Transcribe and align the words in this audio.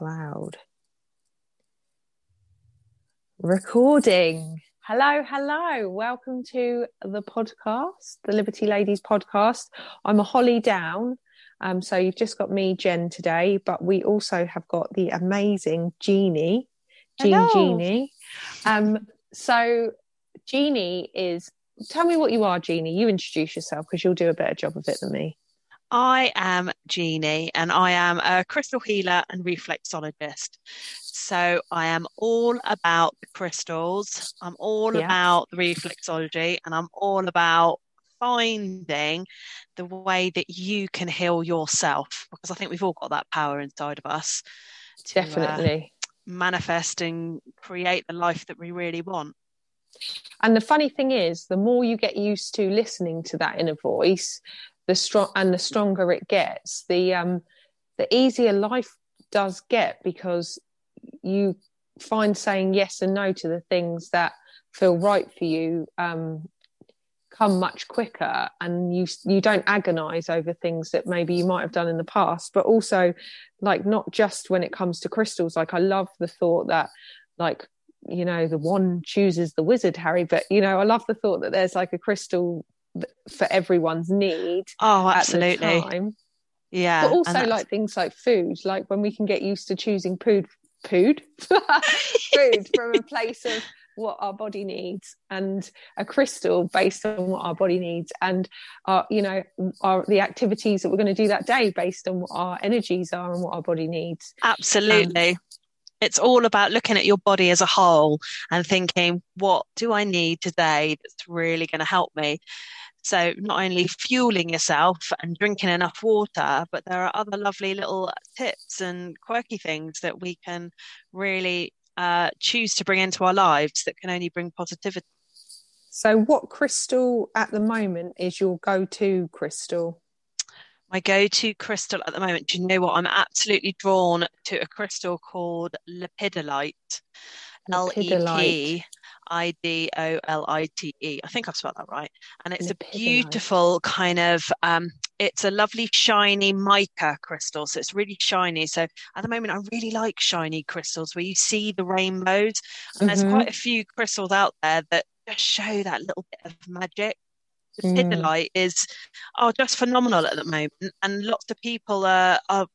loud. 0.00 0.56
Recording. 3.40 4.60
Hello, 4.86 5.22
hello. 5.26 5.88
Welcome 5.88 6.44
to 6.52 6.86
the 7.02 7.22
podcast, 7.22 8.18
the 8.24 8.32
Liberty 8.32 8.66
Ladies 8.66 9.00
podcast. 9.00 9.64
I'm 10.04 10.20
a 10.20 10.22
Holly 10.22 10.60
Down. 10.60 11.18
Um, 11.60 11.82
so 11.82 11.96
you've 11.96 12.16
just 12.16 12.38
got 12.38 12.50
me, 12.50 12.74
Jen, 12.76 13.08
today, 13.08 13.58
but 13.64 13.82
we 13.82 14.04
also 14.04 14.46
have 14.46 14.68
got 14.68 14.92
the 14.94 15.08
amazing 15.08 15.92
Jeannie, 16.00 16.68
Jean 17.20 17.32
Hello. 17.32 17.48
Jeannie. 17.52 18.12
Um, 18.64 19.06
so 19.32 19.92
Jeannie 20.46 21.10
is. 21.14 21.50
Tell 21.90 22.06
me 22.06 22.16
what 22.16 22.32
you 22.32 22.44
are, 22.44 22.58
Jeannie. 22.58 22.98
You 22.98 23.08
introduce 23.08 23.54
yourself 23.54 23.86
because 23.90 24.02
you'll 24.02 24.14
do 24.14 24.30
a 24.30 24.34
better 24.34 24.54
job 24.54 24.76
of 24.76 24.84
it 24.88 24.98
than 25.00 25.12
me. 25.12 25.36
I 25.98 26.30
am 26.34 26.70
Jeannie 26.86 27.50
and 27.54 27.72
I 27.72 27.92
am 27.92 28.18
a 28.18 28.44
crystal 28.44 28.80
healer 28.80 29.22
and 29.30 29.42
reflexologist. 29.42 30.58
So 31.00 31.62
I 31.70 31.86
am 31.86 32.06
all 32.18 32.60
about 32.64 33.16
the 33.22 33.28
crystals, 33.32 34.34
I'm 34.42 34.56
all 34.58 34.94
Yeah. 34.94 35.06
about 35.06 35.48
the 35.50 35.56
reflexology, 35.56 36.58
and 36.66 36.74
I'm 36.74 36.88
all 36.92 37.26
about 37.26 37.80
finding 38.20 39.26
the 39.76 39.86
way 39.86 40.28
that 40.34 40.50
you 40.50 40.86
can 40.92 41.08
heal 41.08 41.42
yourself 41.42 42.26
because 42.30 42.50
I 42.50 42.56
think 42.56 42.70
we've 42.70 42.82
all 42.82 42.92
got 42.92 43.08
that 43.12 43.30
power 43.30 43.58
inside 43.58 43.98
of 43.98 44.04
us 44.04 44.42
to 45.06 45.20
uh, 45.20 45.24
Definitely. 45.24 45.94
manifest 46.26 47.00
and 47.00 47.40
create 47.56 48.04
the 48.06 48.12
life 48.12 48.44
that 48.48 48.58
we 48.58 48.70
really 48.70 49.00
want. 49.00 49.34
And 50.42 50.54
the 50.54 50.60
funny 50.60 50.90
thing 50.90 51.10
is, 51.10 51.46
the 51.46 51.56
more 51.56 51.84
you 51.84 51.96
get 51.96 52.18
used 52.18 52.54
to 52.56 52.68
listening 52.68 53.22
to 53.24 53.38
that 53.38 53.58
inner 53.58 53.76
voice, 53.82 54.42
the 54.86 54.94
strong 54.94 55.30
and 55.34 55.52
the 55.52 55.58
stronger 55.58 56.12
it 56.12 56.28
gets, 56.28 56.84
the 56.88 57.14
um, 57.14 57.42
the 57.98 58.12
easier 58.14 58.52
life 58.52 58.94
does 59.30 59.60
get 59.68 59.98
because 60.04 60.58
you 61.22 61.56
find 62.00 62.36
saying 62.36 62.74
yes 62.74 63.02
and 63.02 63.14
no 63.14 63.32
to 63.32 63.48
the 63.48 63.62
things 63.68 64.10
that 64.10 64.32
feel 64.72 64.96
right 64.96 65.28
for 65.36 65.44
you 65.44 65.86
um, 65.98 66.48
come 67.30 67.58
much 67.58 67.88
quicker, 67.88 68.48
and 68.60 68.94
you 68.94 69.06
you 69.24 69.40
don't 69.40 69.64
agonize 69.66 70.28
over 70.28 70.52
things 70.52 70.90
that 70.90 71.06
maybe 71.06 71.34
you 71.34 71.46
might 71.46 71.62
have 71.62 71.72
done 71.72 71.88
in 71.88 71.96
the 71.96 72.04
past, 72.04 72.52
but 72.54 72.64
also 72.64 73.12
like 73.60 73.84
not 73.84 74.10
just 74.12 74.50
when 74.50 74.62
it 74.62 74.72
comes 74.72 75.00
to 75.00 75.08
crystals. 75.08 75.56
Like 75.56 75.74
I 75.74 75.78
love 75.78 76.08
the 76.18 76.28
thought 76.28 76.68
that 76.68 76.90
like 77.38 77.66
you 78.08 78.24
know 78.24 78.46
the 78.46 78.58
one 78.58 79.02
chooses 79.04 79.54
the 79.54 79.62
wizard 79.62 79.96
harry 79.96 80.22
but 80.22 80.44
you 80.50 80.60
know 80.60 80.78
i 80.78 80.84
love 80.84 81.04
the 81.08 81.14
thought 81.14 81.40
that 81.40 81.50
there's 81.50 81.74
like 81.74 81.92
a 81.92 81.98
crystal 81.98 82.64
for 83.30 83.46
everyone's 83.50 84.10
need 84.10 84.64
Oh, 84.80 85.08
absolutely. 85.08 85.82
Yeah. 86.70 87.08
but 87.08 87.12
also 87.12 87.46
like 87.46 87.68
things 87.68 87.96
like 87.96 88.12
food 88.12 88.56
like 88.64 88.90
when 88.90 89.00
we 89.00 89.14
can 89.14 89.24
get 89.24 89.42
used 89.42 89.68
to 89.68 89.76
choosing 89.76 90.18
food 90.24 90.46
food 90.86 91.22
food 91.40 92.68
from 92.74 92.94
a 92.94 93.02
place 93.02 93.44
of 93.44 93.62
what 93.96 94.18
our 94.20 94.34
body 94.34 94.62
needs 94.62 95.16
and 95.30 95.70
a 95.96 96.04
crystal 96.04 96.64
based 96.64 97.06
on 97.06 97.28
what 97.28 97.40
our 97.40 97.54
body 97.54 97.78
needs 97.78 98.12
and 98.20 98.46
our 98.84 99.06
you 99.10 99.22
know 99.22 99.42
our 99.80 100.04
the 100.06 100.20
activities 100.20 100.82
that 100.82 100.90
we're 100.90 100.98
going 100.98 101.06
to 101.06 101.14
do 101.14 101.28
that 101.28 101.46
day 101.46 101.72
based 101.74 102.06
on 102.06 102.20
what 102.20 102.30
our 102.30 102.58
energies 102.62 103.12
are 103.14 103.32
and 103.32 103.42
what 103.42 103.54
our 103.54 103.62
body 103.62 103.88
needs 103.88 104.34
Absolutely. 104.42 105.30
Um, 105.30 105.36
it's 106.00 106.18
all 106.18 106.44
about 106.44 106.72
looking 106.72 106.96
at 106.96 107.06
your 107.06 107.18
body 107.18 107.50
as 107.50 107.60
a 107.60 107.66
whole 107.66 108.20
and 108.50 108.66
thinking, 108.66 109.22
what 109.36 109.64
do 109.76 109.92
I 109.92 110.04
need 110.04 110.40
today 110.40 110.96
that's 111.02 111.28
really 111.28 111.66
going 111.66 111.78
to 111.78 111.86
help 111.86 112.12
me? 112.14 112.38
So, 113.06 113.34
not 113.36 113.62
only 113.62 113.86
fueling 113.86 114.48
yourself 114.48 115.12
and 115.22 115.36
drinking 115.36 115.68
enough 115.68 116.00
water, 116.02 116.66
but 116.72 116.84
there 116.86 117.04
are 117.04 117.12
other 117.14 117.36
lovely 117.36 117.72
little 117.72 118.12
tips 118.36 118.80
and 118.80 119.14
quirky 119.20 119.58
things 119.58 120.00
that 120.02 120.20
we 120.20 120.34
can 120.44 120.72
really 121.12 121.72
uh, 121.96 122.30
choose 122.40 122.74
to 122.74 122.84
bring 122.84 122.98
into 122.98 123.22
our 123.22 123.32
lives 123.32 123.84
that 123.84 123.96
can 123.98 124.10
only 124.10 124.28
bring 124.28 124.50
positivity. 124.50 125.06
so 125.88 126.18
what 126.18 126.50
crystal 126.50 127.30
at 127.36 127.52
the 127.52 127.60
moment 127.60 128.12
is 128.18 128.40
your 128.40 128.58
go-to 128.58 129.28
crystal 129.30 130.02
My 130.90 130.98
go 130.98 131.28
to 131.28 131.54
crystal 131.54 132.02
at 132.08 132.12
the 132.12 132.18
moment, 132.18 132.48
do 132.48 132.58
you 132.58 132.66
know 132.66 132.80
what? 132.80 132.94
I'm 132.94 133.06
absolutely 133.06 133.76
drawn 133.78 134.26
to 134.46 134.58
a 134.60 134.66
crystal 134.66 135.16
called 135.16 135.76
lepidolite. 135.88 137.02
L 137.72 137.92
E 138.00 138.16
Lepidolite. 138.18 138.26
P 138.26 138.84
I 139.30 139.54
D 139.62 139.90
O 139.96 140.18
L 140.28 140.44
I 140.48 140.68
T 140.76 140.94
E. 141.00 141.20
I 141.24 141.28
think 141.28 141.48
I've 141.48 141.56
spelled 141.56 141.74
that 141.76 141.88
right. 141.88 142.10
And 142.44 142.54
it's 142.54 142.70
a 142.70 142.76
beautiful 142.92 143.80
kind 143.80 144.18
of 144.18 144.44
um 144.62 144.90
it's 145.18 145.44
a 145.44 145.50
lovely 145.50 145.88
shiny 145.92 146.52
mica 146.52 147.16
crystal. 147.22 147.66
So 147.66 147.80
it's 147.80 147.94
really 147.94 148.16
shiny. 148.20 148.66
So 148.66 148.82
at 149.16 149.22
the 149.22 149.28
moment 149.28 149.52
I 149.52 149.58
really 149.72 149.90
like 149.90 150.20
shiny 150.20 150.62
crystals 150.64 151.14
where 151.14 151.24
you 151.24 151.34
see 151.34 151.72
the 151.72 151.84
rainbows. 151.84 152.54
And 153.00 153.08
there's 153.08 153.22
Mhm. 153.22 153.30
quite 153.30 153.48
a 153.48 153.52
few 153.52 153.84
crystals 153.84 154.32
out 154.32 154.54
there 154.62 154.82
that 154.90 155.04
just 155.28 155.40
show 155.40 155.82
that 155.82 156.02
little 156.02 156.24
bit 156.30 156.40
of 156.52 156.68
magic. 156.68 157.16
The 157.78 158.04
Mm. 158.04 158.48
Is 158.54 158.86
oh 159.38 159.52
just 159.52 159.76
phenomenal 159.76 160.26
at 160.26 160.36
the 160.36 160.44
moment. 160.44 160.72
And 161.02 161.24
lots 161.24 161.50
of 161.50 161.58
people 161.62 162.06
are 162.06 162.40
are 162.48 162.66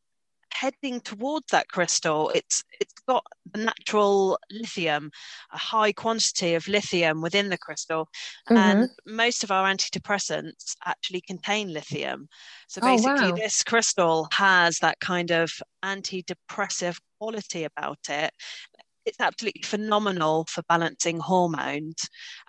heading 0.53 1.01
towards 1.01 1.47
that 1.51 1.67
crystal. 1.69 2.29
It's 2.31 2.63
it's 2.79 2.93
got 3.07 3.25
the 3.51 3.63
natural 3.65 4.39
lithium, 4.51 5.11
a 5.51 5.57
high 5.57 5.91
quantity 5.93 6.53
of 6.55 6.67
lithium 6.67 7.21
within 7.21 7.49
the 7.49 7.57
crystal, 7.57 8.07
and 8.55 8.89
most 9.05 9.43
of 9.43 9.51
our 9.51 9.67
antidepressants 9.71 10.75
actually 10.85 11.21
contain 11.21 11.73
lithium. 11.73 12.27
So 12.67 12.81
Oh, 12.81 12.95
basically, 12.95 13.31
wow. 13.35 13.41
this 13.41 13.63
crystal 13.63 14.27
has 14.33 14.79
that 14.79 14.99
kind 14.99 15.31
of 15.31 15.51
antidepressive 15.83 16.97
quality 17.19 17.63
about 17.63 17.99
it. 18.09 18.33
It's 19.05 19.19
absolutely 19.19 19.63
phenomenal 19.63 20.45
for 20.49 20.63
balancing 20.69 21.19
hormones. 21.19 21.97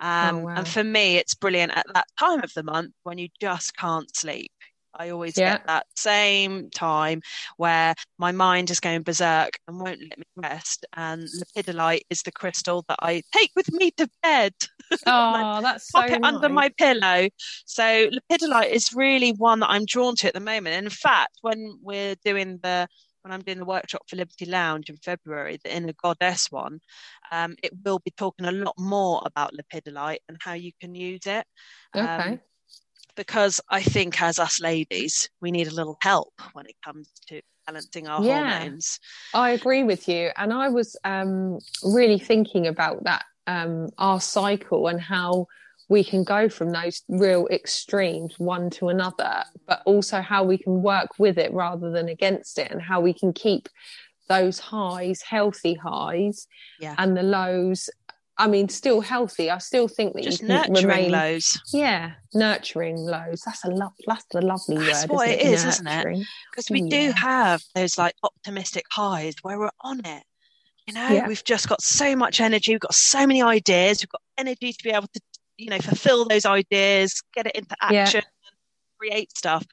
Um, 0.01 0.13
Oh, 0.23 0.39
wow. 0.39 0.57
And 0.57 0.69
for 0.69 0.85
me, 0.85 1.17
it's 1.17 1.35
brilliant 1.35 1.73
at 1.77 1.87
that 1.95 2.07
time 2.19 2.45
of 2.45 2.53
the 2.55 2.63
month 2.63 2.95
when 3.05 3.19
you 3.19 3.29
just 3.41 3.77
can't 3.77 4.15
sleep. 4.17 4.52
I 4.99 5.11
always 5.11 5.35
Yeah. 5.37 5.53
get 5.53 5.67
that 5.67 5.87
same 5.97 6.71
time 6.71 7.23
where 7.57 7.95
my 8.19 8.33
mind 8.33 8.71
is 8.71 8.81
going 8.81 9.03
berserk 9.03 9.59
and 9.67 9.81
won't 9.81 10.01
let 10.01 10.19
me 10.19 10.25
rest. 10.37 10.87
And 10.95 11.23
lepidolite 11.57 12.03
is 12.11 12.23
the 12.23 12.33
crystal 12.33 12.85
that 12.89 12.99
I 13.03 13.23
take 13.35 13.51
with 13.57 13.73
me 13.73 13.91
to 13.93 14.09
bed, 14.23 14.53
Oh, 15.07 15.61
that's 15.63 15.91
so 15.91 16.01
pop 16.01 16.11
it 16.11 16.19
under 16.23 16.49
my 16.49 16.69
pillow. 16.71 17.29
So 17.67 18.11
lepidolite 18.11 18.71
is 18.71 18.93
really 18.95 19.33
one 19.33 19.61
that 19.61 19.71
I'm 19.71 19.85
drawn 19.87 20.15
to 20.17 20.29
at 20.29 20.35
the 20.35 20.41
moment. 20.41 20.77
And 20.77 20.87
in 20.87 20.91
fact, 20.91 21.39
when 21.43 21.79
we're 21.83 22.15
doing 22.25 22.59
the 22.63 22.87
when 23.23 23.33
I'm 23.33 23.43
doing 23.43 23.59
the 23.59 23.65
workshop 23.65 24.03
for 24.09 24.17
Liberty 24.17 24.47
Lounge 24.47 24.91
in 24.91 24.97
February, 24.97 25.57
the 25.63 25.73
Inner 25.75 25.93
Goddess 25.93 26.49
one, 26.51 26.81
um, 27.31 27.55
it 27.63 27.71
will 27.85 28.01
be 28.05 28.11
talking 28.17 28.47
a 28.47 28.53
lot 28.53 28.75
more 28.79 29.23
about 29.25 29.55
lepidolite 29.55 30.19
and 30.29 30.39
how 30.41 30.55
you 30.55 30.73
can 30.81 30.95
use 30.97 31.27
it. 31.27 31.47
Um, 32.01 32.05
Okay. 32.25 32.41
Because 33.17 33.61
I 33.69 33.83
think 33.83 34.21
as 34.23 34.39
us 34.39 34.61
ladies, 34.61 35.29
we 35.41 35.51
need 35.51 35.69
a 35.69 35.75
little 35.75 35.99
help 36.01 36.35
when 36.53 36.67
it 36.67 36.77
comes 36.85 37.09
to 37.29 37.41
balancing 37.67 38.09
our 38.09 38.25
Yeah. 38.25 38.59
hormones. 38.59 38.99
I 39.35 39.51
agree 39.51 39.83
with 39.83 40.09
you. 40.09 40.31
And 40.37 40.53
I 40.53 40.69
was 40.69 40.97
um, 41.05 41.59
really 41.83 42.19
thinking 42.19 42.67
about 42.67 43.05
that, 43.05 43.25
um, 43.47 43.91
our 43.99 44.21
cycle 44.21 44.89
and 44.89 45.01
how 45.01 45.47
we 45.89 46.03
can 46.03 46.25
go 46.25 46.49
from 46.49 46.71
those 46.71 47.03
real 47.09 47.47
extremes, 47.49 48.39
one 48.39 48.71
to 48.71 48.89
another, 48.89 49.45
but 49.67 49.83
also 49.85 50.21
how 50.21 50.43
we 50.45 50.57
can 50.57 50.83
work 50.83 51.11
with 51.19 51.39
it 51.39 51.53
rather 51.53 51.91
than 51.91 52.09
against 52.09 52.59
it, 52.59 52.71
and 52.71 52.81
how 52.81 53.01
we 53.01 53.13
can 53.13 53.33
keep 53.33 53.69
those 54.29 54.59
highs, 54.59 55.21
healthy 55.21 55.75
highs, 55.75 56.47
Yeah. 56.81 56.95
and 56.97 57.17
the 57.17 57.23
lows. 57.23 57.91
I 58.39 58.47
mean, 58.49 58.69
still 58.69 59.01
healthy. 59.03 59.51
I 59.51 59.59
still 59.59 59.89
think 59.89 60.15
that 60.15 60.23
Just 60.25 60.41
you 60.43 60.49
can 60.49 60.57
nurturing 60.57 60.87
remain, 60.87 61.11
lows. 61.13 61.61
yeah, 61.73 62.13
nurturing 62.35 62.97
lows. 62.97 63.43
That's 63.45 63.65
a 63.65 63.69
love. 63.69 63.93
That's 64.07 64.25
the 64.31 64.41
lovely 64.41 64.79
That's 64.79 65.03
word. 65.03 65.11
what 65.15 65.29
isn't 65.29 65.41
it 65.41 65.47
it? 65.47 65.53
is, 65.53 65.65
isn't 65.67 65.87
it? 65.87 66.27
Because 66.51 66.71
we 66.71 66.89
do 66.89 67.13
have 67.13 67.63
those 67.75 67.99
like 67.99 68.15
optimistic 68.23 68.85
highs 68.91 69.35
where 69.43 69.59
we're 69.59 69.71
on 69.83 70.05
it. 70.07 70.23
You 70.87 70.95
know, 70.95 71.09
Yeah. 71.09 71.29
we've 71.29 71.45
just 71.45 71.69
got 71.69 71.83
so 71.83 72.17
much 72.17 72.41
energy, 72.41 72.73
we've 72.73 72.81
got 72.81 72.95
so 72.95 73.27
many 73.27 73.43
ideas, 73.43 74.01
we've 74.03 74.09
got 74.09 74.23
energy 74.39 74.73
to 74.73 74.83
be 74.83 74.91
able 74.91 75.07
to, 75.09 75.21
you 75.59 75.71
know, 75.71 75.79
fulfill 75.79 76.25
those 76.25 76.45
ideas, 76.45 77.23
get 77.35 77.47
it 77.47 77.55
into 77.55 77.77
Yeah. 77.91 78.01
action, 78.03 78.23
and 78.25 78.57
create 78.99 79.37
stuff. 79.37 79.65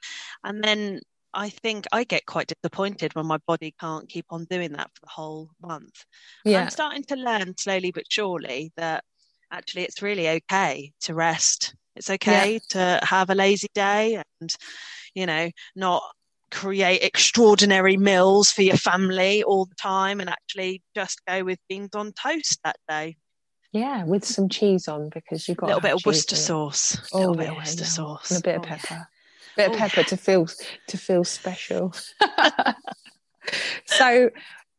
And 0.44 0.64
then 0.64 1.00
I 1.34 1.50
think 1.50 1.86
I 1.92 2.04
get 2.04 2.26
quite 2.26 2.48
disappointed 2.48 3.16
when 3.16 3.26
my 3.26 3.38
body 3.48 3.74
can't 3.80 4.10
keep 4.10 4.26
on 4.32 4.46
doing 4.46 4.72
that 4.74 4.90
for 4.94 5.02
the 5.02 5.12
whole 5.12 5.50
month. 5.62 6.06
Yeah. 6.44 6.62
I'm 6.62 6.70
starting 6.70 7.04
to 7.06 7.16
learn 7.16 7.56
slowly 7.58 7.92
but 7.92 8.06
surely 8.10 8.72
that 8.78 9.04
actually 9.52 9.84
it's 9.84 10.02
really 10.02 10.28
okay 10.30 10.94
to 11.02 11.14
rest. 11.14 11.76
It's 11.96 12.10
okay 12.10 12.60
to 12.70 13.00
have 13.04 13.30
a 13.30 13.36
lazy 13.36 13.68
day 13.74 14.22
and, 14.42 14.56
you 15.14 15.26
know, 15.26 15.50
not 15.76 16.04
create 16.52 17.04
extraordinary 17.04 17.98
meals 17.98 18.52
for 18.52 18.62
your 18.64 18.78
family 18.78 19.44
all 19.44 19.66
the 19.66 19.76
time 19.76 20.20
and 20.20 20.30
actually 20.30 20.82
just 20.96 21.22
go 21.28 21.44
with 21.44 21.60
beans 21.68 21.94
on 21.94 22.12
toast 22.14 22.60
that 22.64 22.78
day. 22.88 23.18
Yeah, 23.72 24.04
with 24.04 24.26
some 24.26 24.50
cheese 24.50 24.88
on 24.88 25.10
because 25.10 25.48
you've 25.48 25.58
got 25.58 25.68
A 25.68 25.74
oh, 25.74 25.76
little 25.76 25.82
bit 25.82 25.94
of 25.96 26.06
Worcester 26.06 26.36
sauce. 26.36 26.96
A 26.96 27.18
Oh 27.18 27.20
little 27.20 27.36
yeah, 27.36 27.42
bit 27.42 27.50
of 27.52 27.58
Worcester 27.58 27.84
yeah. 27.84 27.88
sauce. 27.90 28.32
and 28.32 28.40
a 28.40 28.44
bit 28.44 28.56
of 28.56 28.62
Oh, 28.64 28.68
yeah. 28.68 28.76
pepper, 28.78 29.08
bit 29.60 29.70
of 29.70 29.76
Oh, 29.76 29.78
pepper 29.78 30.04
to 30.04 30.18
feel 30.18 30.48
to 30.88 30.98
feel 30.98 31.24
special. 31.24 31.94
so, 33.86 34.30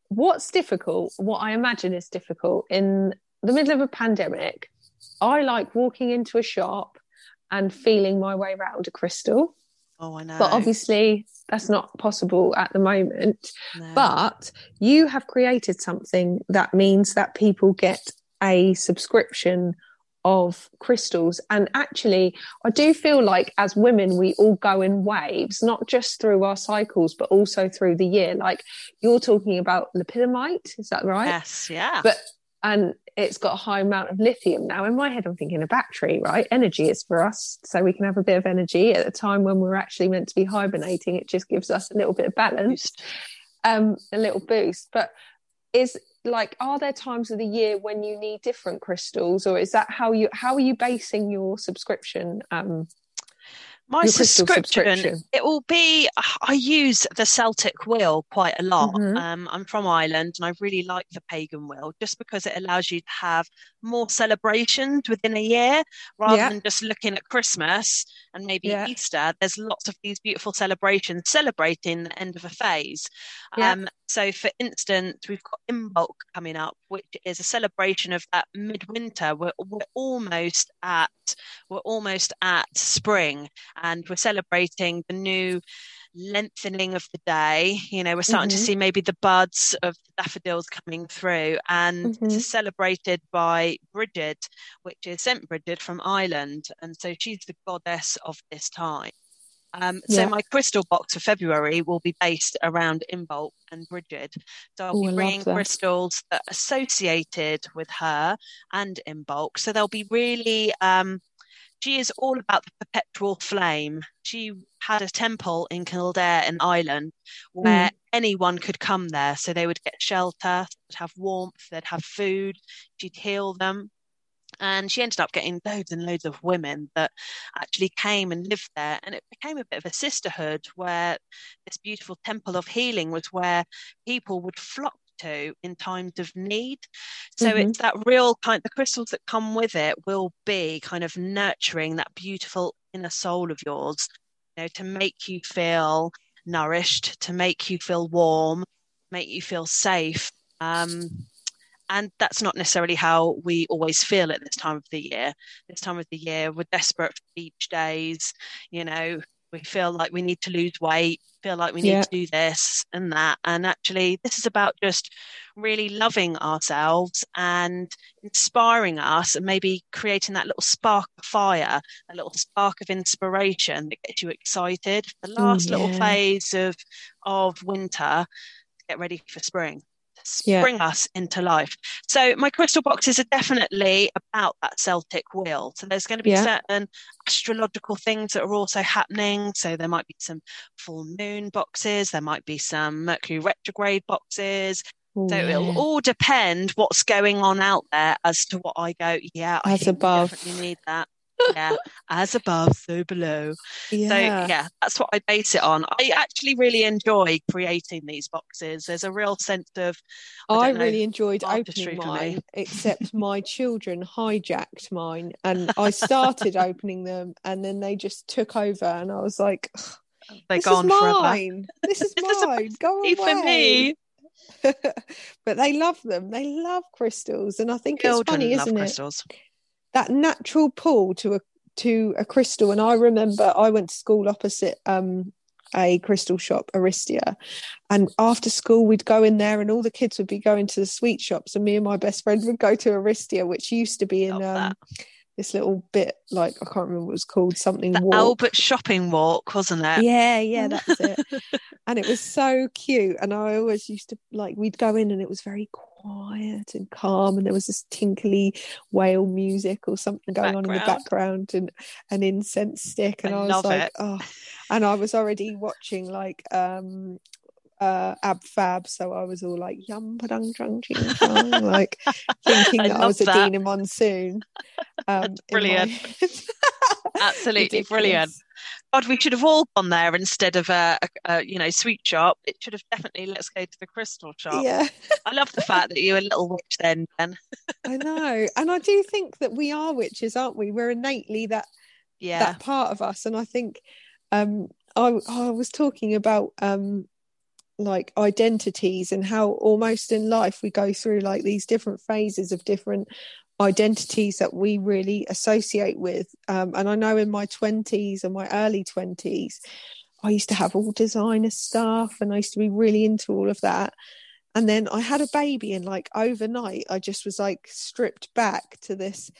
what's 0.08 0.50
difficult, 0.50 1.12
what 1.16 1.38
I 1.38 1.52
imagine 1.52 1.92
is 1.94 2.08
difficult 2.08 2.66
in 2.70 3.14
the 3.42 3.52
middle 3.52 3.74
of 3.74 3.80
a 3.80 3.88
pandemic, 3.88 4.70
I 5.20 5.42
like 5.42 5.74
walking 5.74 6.10
into 6.10 6.38
a 6.38 6.42
shop 6.42 6.98
and 7.50 7.72
feeling 7.72 8.20
my 8.20 8.34
way 8.34 8.54
around 8.58 8.86
a 8.86 8.90
crystal. 8.90 9.54
Oh, 9.98 10.16
I 10.16 10.24
know. 10.24 10.38
But 10.38 10.52
obviously, 10.52 11.26
that's 11.48 11.68
not 11.68 11.96
possible 11.98 12.54
at 12.56 12.72
the 12.72 12.78
moment. 12.78 13.52
No. 13.76 13.92
But 13.94 14.50
you 14.78 15.06
have 15.08 15.26
created 15.26 15.80
something 15.80 16.40
that 16.48 16.72
means 16.72 17.14
that 17.14 17.34
people 17.34 17.72
get 17.74 18.12
a 18.42 18.72
subscription 18.74 19.76
of 20.24 20.68
crystals. 20.78 21.40
And 21.50 21.70
actually, 21.74 22.36
I 22.64 22.70
do 22.70 22.92
feel 22.94 23.22
like 23.22 23.52
as 23.58 23.76
women, 23.76 24.16
we 24.16 24.34
all 24.34 24.56
go 24.56 24.82
in 24.82 25.04
waves, 25.04 25.62
not 25.62 25.86
just 25.86 26.20
through 26.20 26.44
our 26.44 26.56
cycles, 26.56 27.14
but 27.14 27.28
also 27.30 27.68
through 27.68 27.96
the 27.96 28.06
year. 28.06 28.34
Like 28.34 28.62
you're 29.00 29.20
talking 29.20 29.58
about 29.58 29.88
lepidomite, 29.96 30.78
is 30.78 30.88
that 30.90 31.04
right? 31.04 31.26
yes, 31.26 31.68
yeah. 31.70 32.00
But 32.02 32.18
and 32.62 32.94
it's 33.16 33.38
got 33.38 33.54
a 33.54 33.56
high 33.56 33.80
amount 33.80 34.10
of 34.10 34.18
lithium. 34.18 34.66
Now, 34.66 34.84
in 34.84 34.94
my 34.94 35.08
head, 35.08 35.26
I'm 35.26 35.36
thinking 35.36 35.62
a 35.62 35.66
battery, 35.66 36.20
right? 36.22 36.46
Energy 36.50 36.88
is 36.88 37.02
for 37.02 37.24
us, 37.24 37.58
so 37.64 37.82
we 37.82 37.92
can 37.92 38.04
have 38.04 38.16
a 38.16 38.22
bit 38.22 38.36
of 38.36 38.46
energy 38.46 38.92
at 38.92 39.06
a 39.06 39.10
time 39.10 39.42
when 39.42 39.56
we're 39.56 39.74
actually 39.74 40.08
meant 40.08 40.28
to 40.28 40.34
be 40.34 40.44
hibernating. 40.44 41.16
It 41.16 41.28
just 41.28 41.48
gives 41.48 41.70
us 41.70 41.90
a 41.90 41.96
little 41.96 42.12
bit 42.12 42.26
of 42.26 42.34
balance, 42.34 42.92
um, 43.64 43.96
a 44.12 44.18
little 44.18 44.40
boost. 44.40 44.88
But 44.92 45.10
is 45.72 45.96
like, 46.24 46.56
are 46.60 46.78
there 46.78 46.92
times 46.92 47.30
of 47.30 47.38
the 47.38 47.46
year 47.46 47.78
when 47.78 48.02
you 48.02 48.18
need 48.18 48.42
different 48.42 48.80
crystals, 48.82 49.46
or 49.46 49.58
is 49.58 49.72
that 49.72 49.90
how 49.90 50.12
you 50.12 50.28
how 50.32 50.54
are 50.54 50.60
you 50.60 50.76
basing 50.76 51.30
your 51.30 51.58
subscription? 51.58 52.42
Um, 52.50 52.88
My 53.88 54.06
subscription, 54.06 54.64
subscription. 54.64 55.22
it 55.32 55.42
will 55.42 55.62
be. 55.62 56.08
I 56.42 56.52
use 56.52 57.06
the 57.16 57.26
Celtic 57.26 57.86
wheel 57.86 58.24
quite 58.30 58.54
a 58.60 58.62
lot. 58.62 58.94
Mhm. 58.94 59.16
Um, 59.18 59.48
I'm 59.50 59.64
from 59.64 59.86
Ireland, 59.86 60.34
and 60.38 60.44
I 60.46 60.52
really 60.60 60.84
like 60.84 61.06
the 61.10 61.22
pagan 61.22 61.66
wheel 61.66 61.92
just 62.00 62.16
because 62.18 62.46
it 62.46 62.52
allows 62.56 62.90
you 62.92 63.00
to 63.00 63.06
have 63.20 63.48
more 63.82 64.08
celebrations 64.08 65.08
within 65.08 65.36
a 65.36 65.42
year 65.42 65.82
rather 66.18 66.36
Yeah. 66.36 66.50
than 66.50 66.60
just 66.62 66.82
looking 66.82 67.14
at 67.16 67.28
Christmas 67.30 68.04
and 68.34 68.44
maybe 68.44 68.68
Yeah. 68.68 68.86
Easter. 68.86 69.32
There's 69.40 69.58
lots 69.58 69.88
of 69.88 69.96
these 70.02 70.20
beautiful 70.20 70.52
celebrations 70.52 71.22
celebrating 71.26 72.04
the 72.04 72.18
end 72.18 72.36
of 72.36 72.44
a 72.44 72.48
phase. 72.48 73.06
Yeah. 73.56 73.72
Um, 73.72 73.88
so, 74.08 74.32
for 74.32 74.50
instance, 74.58 75.28
we've 75.28 75.42
got 75.42 75.60
Imbolc 75.70 76.14
coming 76.34 76.56
up, 76.56 76.76
which 76.88 77.04
is 77.24 77.38
a 77.40 77.44
celebration 77.44 78.12
of 78.12 78.24
that 78.32 78.46
midwinter. 78.54 79.36
We're, 79.36 79.52
we're 79.58 79.80
almost 79.94 80.70
at 80.82 81.10
we're 81.68 81.78
almost 81.78 82.32
at 82.42 82.66
spring, 82.76 83.48
and 83.82 84.04
we're 84.08 84.16
celebrating 84.16 85.04
the 85.08 85.14
new 85.14 85.60
lengthening 86.14 86.94
of 86.94 87.06
the 87.12 87.20
day. 87.26 87.78
You 87.90 88.04
know, 88.04 88.16
we're 88.16 88.22
starting 88.22 88.48
Mhm. 88.48 88.50
to 88.50 88.58
see 88.58 88.76
maybe 88.76 89.00
the 89.00 89.16
buds 89.22 89.76
of 89.82 89.94
the 89.94 90.22
daffodils 90.22 90.66
coming 90.66 91.06
through, 91.06 91.58
and 91.68 92.16
Mhm. 92.16 92.36
it's 92.36 92.46
celebrated 92.46 93.20
by 93.32 93.76
Bridget, 93.92 94.48
which 94.82 94.98
is 95.06 95.22
Saint 95.22 95.48
Bridget 95.48 95.80
from 95.80 96.00
Ireland, 96.04 96.66
and 96.82 96.96
so 97.00 97.14
she's 97.18 97.40
the 97.46 97.56
goddess 97.66 98.16
of 98.24 98.38
this 98.50 98.68
time. 98.70 99.10
Um, 99.72 100.00
so 100.08 100.22
Yeah. 100.22 100.28
my 100.28 100.42
crystal 100.42 100.84
box 100.90 101.14
for 101.14 101.20
February 101.20 101.82
will 101.82 102.00
be 102.00 102.14
based 102.20 102.56
around 102.62 103.04
Imbolc 103.12 103.52
and 103.70 103.86
Bridget. 103.88 104.34
So 104.76 104.86
I'll 104.86 104.94
Oh, 104.94 105.06
I 105.06 105.10
be 105.10 105.14
bringing 105.14 105.44
that. 105.44 105.54
crystals 105.54 106.24
that 106.30 106.40
are 106.40 106.50
associated 106.50 107.66
with 107.74 107.88
her 108.00 108.36
and 108.72 109.00
Imbolc. 109.06 109.58
So 109.58 109.72
they'll 109.72 109.88
be 109.88 110.06
really. 110.10 110.72
Um, 110.80 111.20
she 111.80 111.98
is 111.98 112.12
all 112.18 112.38
about 112.38 112.64
the 112.64 112.72
perpetual 112.84 113.36
flame. 113.36 114.02
She 114.22 114.52
had 114.80 115.02
a 115.02 115.08
temple 115.08 115.66
in 115.70 115.84
Kildare 115.84 116.44
in 116.46 116.58
Ireland 116.60 117.12
where 117.52 117.90
anyone 118.12 118.58
could 118.58 118.80
come 118.80 119.08
there. 119.08 119.36
So 119.36 119.52
they 119.52 119.66
would 119.66 119.82
get 119.84 120.00
shelter, 120.00 120.66
they'd 120.88 120.96
have 120.96 121.12
warmth, 121.16 121.68
they'd 121.70 121.84
have 121.84 122.04
food, 122.04 122.56
she'd 122.98 123.16
heal 123.16 123.54
them. 123.54 123.90
And 124.58 124.90
she 124.92 125.02
ended 125.02 125.20
up 125.20 125.32
getting 125.32 125.60
loads 125.64 125.90
and 125.92 126.04
loads 126.04 126.24
of 126.24 126.42
women 126.42 126.90
that 126.94 127.12
actually 127.56 127.90
came 127.96 128.32
and 128.32 128.46
lived 128.46 128.70
there. 128.76 128.98
And 129.02 129.14
it 129.14 129.24
became 129.30 129.58
a 129.58 129.64
bit 129.64 129.78
of 129.78 129.86
a 129.86 129.92
sisterhood 129.94 130.66
where 130.74 131.16
this 131.66 131.78
beautiful 131.78 132.18
temple 132.24 132.56
of 132.56 132.66
healing 132.66 133.10
was 133.10 133.26
where 133.32 133.64
people 134.06 134.40
would 134.42 134.58
flock 134.58 134.98
to 135.18 135.54
in 135.62 135.76
times 135.76 136.18
of 136.18 136.30
need. 136.34 136.78
So 137.36 137.56
Mhm. 137.56 137.56
it's 137.56 137.78
that 137.78 137.94
real 138.06 138.34
kind, 138.36 138.62
the 138.62 138.70
crystals 138.70 139.08
that 139.10 139.20
come 139.26 139.54
with 139.54 139.74
it 139.74 139.94
will 140.06 140.32
be 140.44 140.80
kind 140.80 141.04
of 141.04 141.16
nurturing 141.16 141.96
that 141.96 142.14
beautiful 142.14 142.74
inner 142.92 143.10
soul 143.10 143.50
of 143.52 143.60
yours, 143.64 144.08
you 144.56 144.64
know, 144.64 144.68
to 144.74 144.84
make 144.84 145.28
you 145.28 145.40
feel 145.44 146.12
nourished, 146.46 147.20
to 147.20 147.32
make 147.32 147.70
you 147.70 147.78
feel 147.78 148.08
warm, 148.08 148.64
make 149.10 149.28
you 149.28 149.42
feel 149.42 149.66
safe. 149.66 150.30
Um, 150.60 151.10
and 151.88 152.10
that's 152.18 152.40
not 152.40 152.56
necessarily 152.56 152.94
how 152.94 153.36
we 153.42 153.66
always 153.68 154.02
feel 154.04 154.30
at 154.30 154.40
this 154.40 154.54
time 154.56 154.76
of 154.76 154.84
the 154.90 155.00
year. 155.00 155.32
This 155.68 155.80
time 155.80 155.98
of 155.98 156.06
the 156.10 156.16
year, 156.16 156.52
we're 156.52 156.64
desperate 156.70 157.12
for 157.14 157.22
beach 157.34 157.68
days. 157.68 158.32
You 158.70 158.84
know, 158.84 159.20
we 159.52 159.60
feel 159.60 159.92
like 159.92 160.12
we 160.12 160.22
need 160.22 160.40
to 160.42 160.50
lose 160.50 160.72
weight, 160.80 161.20
feel 161.42 161.56
like 161.56 161.74
we 161.74 161.82
need 161.82 161.90
Yeah. 161.90 162.02
to 162.02 162.08
do 162.10 162.26
this 162.26 162.84
and 162.92 163.12
that. 163.12 163.38
And 163.44 163.66
actually, 163.66 164.18
this 164.22 164.38
is 164.38 164.46
about 164.46 164.74
just 164.82 165.12
really 165.56 165.88
loving 165.88 166.36
ourselves 166.38 167.24
and 167.36 167.90
inspiring 168.22 168.98
us 168.98 169.34
and 169.36 169.44
maybe 169.44 169.82
creating 169.92 170.34
that 170.34 170.46
little 170.46 170.62
spark 170.62 171.08
of 171.18 171.24
fire, 171.24 171.80
a 172.10 172.14
little 172.14 172.32
spark 172.34 172.80
of 172.80 172.90
inspiration 172.90 173.88
that 173.90 174.02
gets 174.06 174.22
you 174.22 174.28
excited. 174.30 175.06
The 175.22 175.30
last 175.30 175.68
mm, 175.68 175.70
little 175.70 175.88
yeah. 175.88 175.98
phase 175.98 176.54
of 176.54 176.76
of 177.24 177.62
winter, 177.62 178.26
get 178.88 178.98
ready 178.98 179.22
for 179.28 179.40
spring. 179.40 179.82
Yeah. 180.44 180.62
Us 180.80 181.08
into 181.14 181.42
life. 181.42 181.74
So 182.08 182.34
my 182.36 182.50
crystal 182.50 182.82
boxes 182.82 183.18
are 183.18 183.24
definitely 183.30 184.10
about 184.32 184.56
that 184.62 184.78
Celtic 184.78 185.24
wheel. 185.34 185.72
So 185.76 185.86
there's 185.86 186.06
going 186.06 186.18
to 186.18 186.22
be 186.24 186.30
Yeah. 186.30 186.44
certain 186.44 186.88
astrological 187.26 187.96
things 187.96 188.32
that 188.32 188.42
are 188.42 188.54
also 188.54 188.82
happening. 188.82 189.52
So 189.54 189.76
there 189.76 189.88
might 189.88 190.06
be 190.06 190.14
some 190.18 190.40
full 190.78 191.04
moon 191.18 191.48
boxes, 191.50 192.10
there 192.10 192.20
might 192.20 192.44
be 192.44 192.58
some 192.58 193.04
Mercury 193.04 193.38
retrograde 193.38 194.04
boxes. 194.06 194.82
Oh, 195.16 195.28
So 195.28 195.36
yeah. 195.36 195.50
it'll 195.50 195.76
all 195.76 196.00
depend 196.00 196.70
what's 196.72 197.02
going 197.02 197.38
on 197.38 197.60
out 197.60 197.84
there 197.90 198.16
as 198.24 198.44
to 198.46 198.58
what 198.58 198.74
I 198.76 198.92
go, 198.92 199.18
yeah, 199.34 199.60
I 199.64 199.72
As 199.74 199.80
think 199.80 199.96
above. 199.98 200.30
definitely 200.30 200.68
need 200.68 200.78
that. 200.86 201.08
Yeah, 201.54 201.76
as 202.08 202.34
above, 202.34 202.76
so 202.76 203.04
below. 203.04 203.52
So 203.90 203.96
yeah. 203.96 204.46
yeah, 204.46 204.68
that's 204.80 204.98
what 204.98 205.10
I 205.12 205.20
base 205.26 205.54
it 205.54 205.62
on. 205.62 205.84
I 205.98 206.12
actually 206.14 206.54
really 206.56 206.84
enjoy 206.84 207.38
creating 207.50 208.02
these 208.06 208.28
boxes. 208.28 208.84
There's 208.84 209.04
a 209.04 209.12
real 209.12 209.36
sense 209.36 209.70
of 209.76 209.96
I 210.48 210.70
I 210.70 210.72
know, 210.72 210.80
really 210.80 211.02
enjoyed 211.02 211.44
opening 211.44 211.96
mine, 211.96 212.42
except 212.52 213.14
my 213.14 213.40
children 213.40 214.04
hijacked 214.04 214.90
mine, 214.92 215.32
and 215.44 215.72
I 215.76 215.90
started 215.90 216.56
opening 216.56 217.04
them, 217.04 217.34
and 217.44 217.64
then 217.64 217.80
they 217.80 217.96
just 217.96 218.28
took 218.28 218.56
over, 218.56 218.84
and 218.84 219.10
I 219.10 219.20
was 219.20 219.38
like, 219.38 219.70
they're 220.48 220.58
"This 220.58 220.64
gone 220.64 220.90
is 220.90 220.98
forever. 220.98 221.20
mine. 221.20 221.66
This 221.82 222.02
is 222.02 222.14
This 222.16 222.36
is 222.38 222.46
mine. 222.46 222.70
Go 222.80 223.00
away." 223.00 223.14
For 223.14 223.44
me. 223.44 223.94
but 225.44 225.56
they 225.56 225.74
love 225.74 226.00
them. 226.02 226.30
They 226.30 226.46
love 226.46 226.84
crystals, 226.94 227.60
and 227.60 227.70
I 227.70 227.78
think 227.78 228.00
it's 228.00 228.08
Children 228.08 228.40
funny, 228.40 228.56
love 228.56 228.68
isn't 228.68 228.78
it? 228.78 229.00
That 229.94 230.10
natural 230.10 230.70
pull 230.70 231.14
to 231.14 231.34
a 231.34 231.40
to 231.76 232.14
a 232.18 232.24
crystal. 232.24 232.72
And 232.72 232.80
i 232.80 232.94
remember 232.94 233.52
i 233.56 233.70
went 233.70 233.90
to 233.90 233.94
school 233.94 234.28
opposite 234.28 234.78
um 234.86 235.32
a 235.74 235.98
crystal 236.00 236.36
shop 236.36 236.70
aristia. 236.74 237.36
And 237.90 238.12
after 238.18 238.50
school 238.50 238.86
we'd 238.86 239.04
go 239.04 239.22
in 239.22 239.38
there 239.38 239.60
and 239.60 239.70
all 239.70 239.82
the 239.82 239.90
kids 239.90 240.18
would 240.18 240.26
be 240.26 240.40
going 240.40 240.66
to 240.66 240.80
the 240.80 240.86
sweet 240.86 241.20
shops. 241.20 241.54
And 241.54 241.64
me 241.64 241.76
and 241.76 241.84
my 241.84 241.96
best 241.96 242.24
friend 242.24 242.42
would 242.44 242.58
go 242.58 242.74
to 242.74 242.90
aristia 242.90 243.46
which 243.46 243.70
used 243.72 244.00
to 244.00 244.06
be 244.06 244.24
in 244.24 244.42
um 244.42 244.74
this 245.36 245.54
little 245.54 245.82
bit 245.92 246.16
like 246.30 246.54
i 246.60 246.64
can't 246.64 246.88
remember 246.88 247.04
what 247.04 247.10
it 247.10 247.12
was 247.12 247.24
called 247.24 247.56
something 247.56 247.92
The 247.92 248.02
walk 248.02 248.14
Albert 248.14 248.56
shopping 248.56 249.10
walk, 249.10 249.54
wasn't 249.54 249.82
it? 249.84 250.02
yeah 250.02 250.38
yeah 250.40 250.68
that's 250.68 251.00
it 251.00 251.20
and 251.86 251.98
it 251.98 252.06
was 252.06 252.20
so 252.20 252.68
cute 252.74 253.16
and 253.20 253.32
i 253.32 253.56
always 253.56 253.88
used 253.88 254.10
to 254.10 254.18
like 254.32 254.56
we'd 254.56 254.78
go 254.78 254.96
in 254.96 255.10
and 255.10 255.22
it 255.22 255.28
was 255.28 255.40
very 255.42 255.68
quiet 255.72 256.74
and 256.74 256.90
calm 256.90 257.36
and 257.36 257.46
there 257.46 257.52
was 257.52 257.66
this 257.66 257.84
tinkly 257.90 258.54
whale 258.90 259.26
music 259.26 259.86
or 259.88 259.96
something 259.96 260.32
going 260.34 260.56
on 260.56 260.64
in 260.64 260.72
the 260.72 260.78
Background. 260.78 261.46
background 261.46 261.54
and 261.54 261.70
an 262.10 262.22
incense 262.22 262.82
stick 262.82 263.20
and 263.24 263.34
I 263.34 263.38
i, 263.38 263.46
was 263.46 263.64
like 263.64 263.82
it. 263.82 263.92
oh 263.98 264.18
and 264.70 264.84
i 264.84 264.94
was 264.94 265.14
already 265.14 265.56
watching 265.56 266.10
like 266.10 266.42
um 266.52 267.18
uh 267.80 268.14
ab 268.22 268.42
fab 268.44 268.86
so 268.86 269.12
i 269.12 269.24
was 269.24 269.42
all 269.42 269.56
like 269.58 269.78
yum 269.88 270.18
padung 270.18 270.54
chung 270.54 270.82
ching 270.82 271.14
chung 271.14 271.62
like 271.62 271.98
thinking 272.46 272.80
I 272.82 272.88
that 272.88 273.00
i 273.00 273.06
was 273.06 273.18
that. 273.18 273.46
Edina 273.46 273.60
Monsoon 273.60 274.40
um 275.08 275.24
in 275.24 275.28
my 275.28 275.40
brilliant. 275.50 275.92
Absolutely 277.20 277.82
brilliant. 277.82 278.32
God, 278.92 279.06
we 279.06 279.16
should 279.16 279.32
have 279.32 279.44
all 279.44 279.68
gone 279.76 279.88
there 279.90 280.14
instead 280.14 280.56
of 280.56 280.68
a, 280.70 280.98
a, 281.02 281.08
a 281.26 281.44
you 281.44 281.58
know 281.58 281.70
sweet 281.70 282.00
shop. 282.04 282.38
It 282.46 282.56
should 282.60 282.72
have 282.72 282.82
definitely 282.90 283.26
let's 283.26 283.48
go 283.48 283.64
to 283.64 283.78
the 283.80 283.86
crystal 283.86 284.32
shop. 284.36 284.64
yeah 284.64 284.88
I 285.26 285.34
love 285.34 285.52
the 285.52 285.60
fact 285.60 285.90
that 285.90 286.00
you 286.00 286.14
were 286.14 286.18
a 286.18 286.22
little 286.22 286.48
witch 286.48 286.76
then, 286.80 287.06
Jen. 287.18 287.36
I 287.86 287.96
know. 287.96 288.46
And 288.56 288.70
I 288.70 288.78
do 288.78 289.02
think 289.02 289.38
that 289.38 289.52
we 289.52 289.70
are 289.72 289.92
witches, 289.94 290.36
aren't 290.36 290.56
we? 290.56 290.70
We're 290.70 290.90
innately 290.90 291.46
that 291.46 291.66
Yeah, 292.20 292.40
that 292.40 292.60
part 292.60 292.90
of 292.90 293.02
us. 293.02 293.26
And 293.26 293.36
I 293.36 293.44
think 293.44 293.80
um 294.32 294.68
I 294.96 295.18
I 295.28 295.50
was 295.50 295.68
talking 295.68 296.14
about 296.14 296.52
um 296.60 297.06
like 297.84 298.12
identities 298.16 299.12
and 299.12 299.24
how 299.24 299.50
almost 299.52 300.12
in 300.12 300.28
life 300.28 300.60
we 300.62 300.70
go 300.70 300.92
through 300.92 301.20
like 301.20 301.42
these 301.42 301.66
different 301.66 302.00
phases 302.00 302.52
of 302.52 302.64
different 302.64 303.08
identities 303.60 304.38
that 304.38 304.54
we 304.54 304.78
really 304.78 305.26
associate 305.28 305.98
with. 305.98 306.28
Um, 306.48 306.72
and 306.74 306.88
I 306.88 306.94
know 306.94 307.16
in 307.16 307.30
my 307.30 307.46
20s 307.46 308.24
and 308.24 308.32
my 308.32 308.48
early 308.48 308.84
20s, 308.84 309.60
I 310.22 310.30
used 310.30 310.48
to 310.48 310.54
have 310.54 310.74
all 310.74 310.92
designer 310.92 311.50
stuff 311.50 312.16
and 312.20 312.32
I 312.32 312.36
used 312.36 312.52
to 312.54 312.58
be 312.58 312.68
really 312.68 313.04
into 313.04 313.32
all 313.32 313.50
of 313.50 313.60
that. 313.60 313.94
And 314.54 314.68
then 314.68 314.88
I 314.88 315.00
had 315.00 315.20
a 315.20 315.28
baby, 315.32 315.72
and 315.74 315.84
like 315.84 316.10
overnight, 316.12 316.84
I 316.90 316.98
just 316.98 317.24
was 317.24 317.38
like 317.38 317.68
stripped 317.68 318.34
back 318.34 318.80
to 318.82 318.96
this 318.96 319.30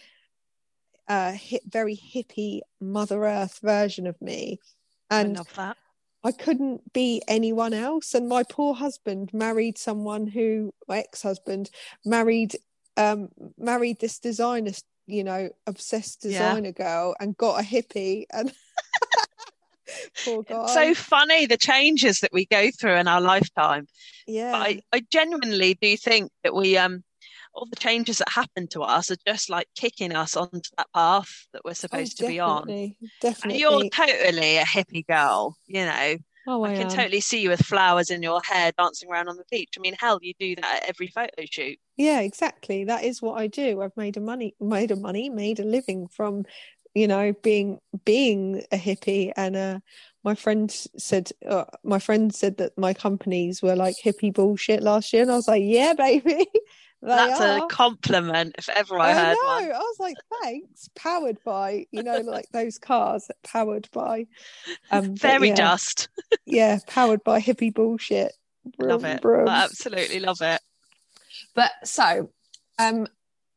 uh, 1.09 1.33
hip, 1.33 1.63
very 1.69 1.97
hippie 1.97 2.61
Mother 2.81 3.25
Earth 3.25 3.59
version 3.61 4.07
of 4.07 4.21
me. 4.23 4.61
And 5.11 5.37
I 5.37 5.41
love 5.41 5.55
that. 5.57 5.77
I 6.23 6.33
couldn't 6.33 6.93
be 6.93 7.23
anyone 7.27 7.73
else. 7.73 8.15
And 8.15 8.29
my 8.29 8.43
poor 8.43 8.75
husband 8.75 9.31
married 9.33 9.79
someone 9.79 10.27
who, 10.27 10.73
my 10.87 10.99
ex 10.99 11.23
husband, 11.23 11.71
married 12.05 12.57
um, 12.97 13.29
married 13.57 14.01
this 14.01 14.19
designer, 14.19 14.73
you 15.07 15.25
know, 15.25 15.51
obsessed 15.67 16.21
designer 16.23 16.73
yeah. 16.77 16.85
girl 16.85 17.17
and 17.21 17.37
got 17.37 17.61
a 17.61 17.65
hippie 17.65 18.25
and 18.33 18.53
poor 20.25 20.43
guy. 20.43 20.65
It's 20.65 20.75
so 20.75 20.95
funny 20.95 21.47
the 21.47 21.57
changes 21.57 22.21
that 22.21 22.33
we 22.33 22.47
go 22.47 22.71
through 22.71 22.97
in 22.97 23.09
our 23.09 23.21
lifetime. 23.21 23.87
Yeah. 24.27 24.53
But 24.53 24.61
I, 24.61 24.83
I 24.93 25.03
genuinely 25.11 25.75
do 25.75 25.97
think 25.97 26.31
that 26.45 26.55
we 26.55 26.77
um 26.77 27.03
all 27.55 27.67
the 27.67 27.77
changes 27.77 28.19
that 28.19 28.29
happen 28.29 28.69
to 28.69 28.83
us 28.83 29.11
are 29.11 29.17
just 29.27 29.51
like 29.51 29.69
kicking 29.77 30.15
us 30.15 30.37
onto 30.37 30.71
that 30.77 30.87
path 30.95 31.47
that 31.53 31.63
we're 31.65 31.75
supposed 31.75 32.21
oh, 32.21 32.27
to 32.27 32.33
be 32.33 32.41
on. 32.41 32.67
Definitely. 33.21 33.51
And 33.51 33.61
you're 33.61 33.91
totally 33.91 34.57
a 34.57 34.65
hippie 34.65 35.07
girl, 35.07 35.57
you 35.67 35.85
know. 35.85 36.17
Oh, 36.47 36.63
I, 36.65 36.71
I 36.71 36.75
can 36.75 36.87
am. 36.87 36.89
totally 36.89 37.21
see 37.21 37.43
you 37.43 37.51
with 37.51 37.65
flowers 37.65 38.11
in 38.11 38.23
your 38.23 38.41
hair 38.43 38.73
dancing 38.77 39.11
around 39.11 39.29
on 39.29 39.37
the 39.37 39.45
beach. 39.51 39.75
I 39.77 39.81
mean, 39.81 39.95
hell, 39.99 40.19
you 40.23 40.33
do 40.39 40.57
that 40.57 40.83
at 40.83 40.89
every 40.89 41.09
photo 41.09 41.45
shoot. 41.51 41.79
Yeah, 41.97 42.21
exactly. 42.21 42.85
That 42.85 43.05
is 43.05 43.21
what 43.21 43.39
I 43.39 43.47
do. 43.47 43.83
I've 43.83 43.97
made 43.97 44.17
a 44.17 44.21
money, 44.21 44.55
made 44.59 44.91
a 44.91 44.97
money, 44.97 45.29
made 45.29 45.61
a 45.61 45.65
living 45.65 46.09
from, 46.09 46.45
you 46.95 47.07
know, 47.07 47.35
being 47.43 47.79
being 48.05 48.65
a 48.73 48.77
hippie. 48.77 49.33
And 49.37 49.55
uh, 49.55 49.81
my 50.25 50.35
friend 50.35 50.71
said, 50.71 51.31
uh, 51.47 51.67
my 51.85 51.99
friend 51.99 52.35
said 52.35 52.57
that 52.57 52.77
my 52.79 52.95
companies 52.95 53.61
were 53.63 53.77
like 53.77 53.97
hippie 54.03 54.33
bullshit 54.33 54.83
last 54.83 55.13
year, 55.13 55.23
and 55.23 55.31
I 55.31 55.37
was 55.37 55.49
like, 55.49 55.63
yeah, 55.65 55.93
baby. 55.93 56.47
That's 57.03 57.41
are. 57.41 57.65
a 57.65 57.69
compliment 57.69 58.57
if 58.59 58.69
ever 58.69 58.99
I, 58.99 59.11
I 59.11 59.15
heard 59.15 59.37
know. 59.41 59.49
one. 59.49 59.65
I 59.73 59.79
was 59.79 59.97
like, 59.99 60.17
thanks. 60.43 60.91
Powered 60.95 61.43
by, 61.45 61.87
you 61.91 62.03
know, 62.03 62.19
like 62.19 62.47
those 62.53 62.79
cars 62.79 63.31
powered 63.43 63.89
by. 63.93 64.27
Um, 64.91 65.17
Very 65.17 65.49
yeah. 65.49 65.55
just. 65.55 66.09
yeah, 66.47 66.79
powered 66.87 67.25
by 67.25 67.41
hippie 67.41 67.73
bullshit. 67.73 68.35
love 68.79 69.05
it. 69.05 69.25
I 69.25 69.65
absolutely 69.65 70.21
love 70.21 70.43
it. 70.43 70.61
But 71.55 71.73
so, 71.85 72.31
um, 72.79 73.07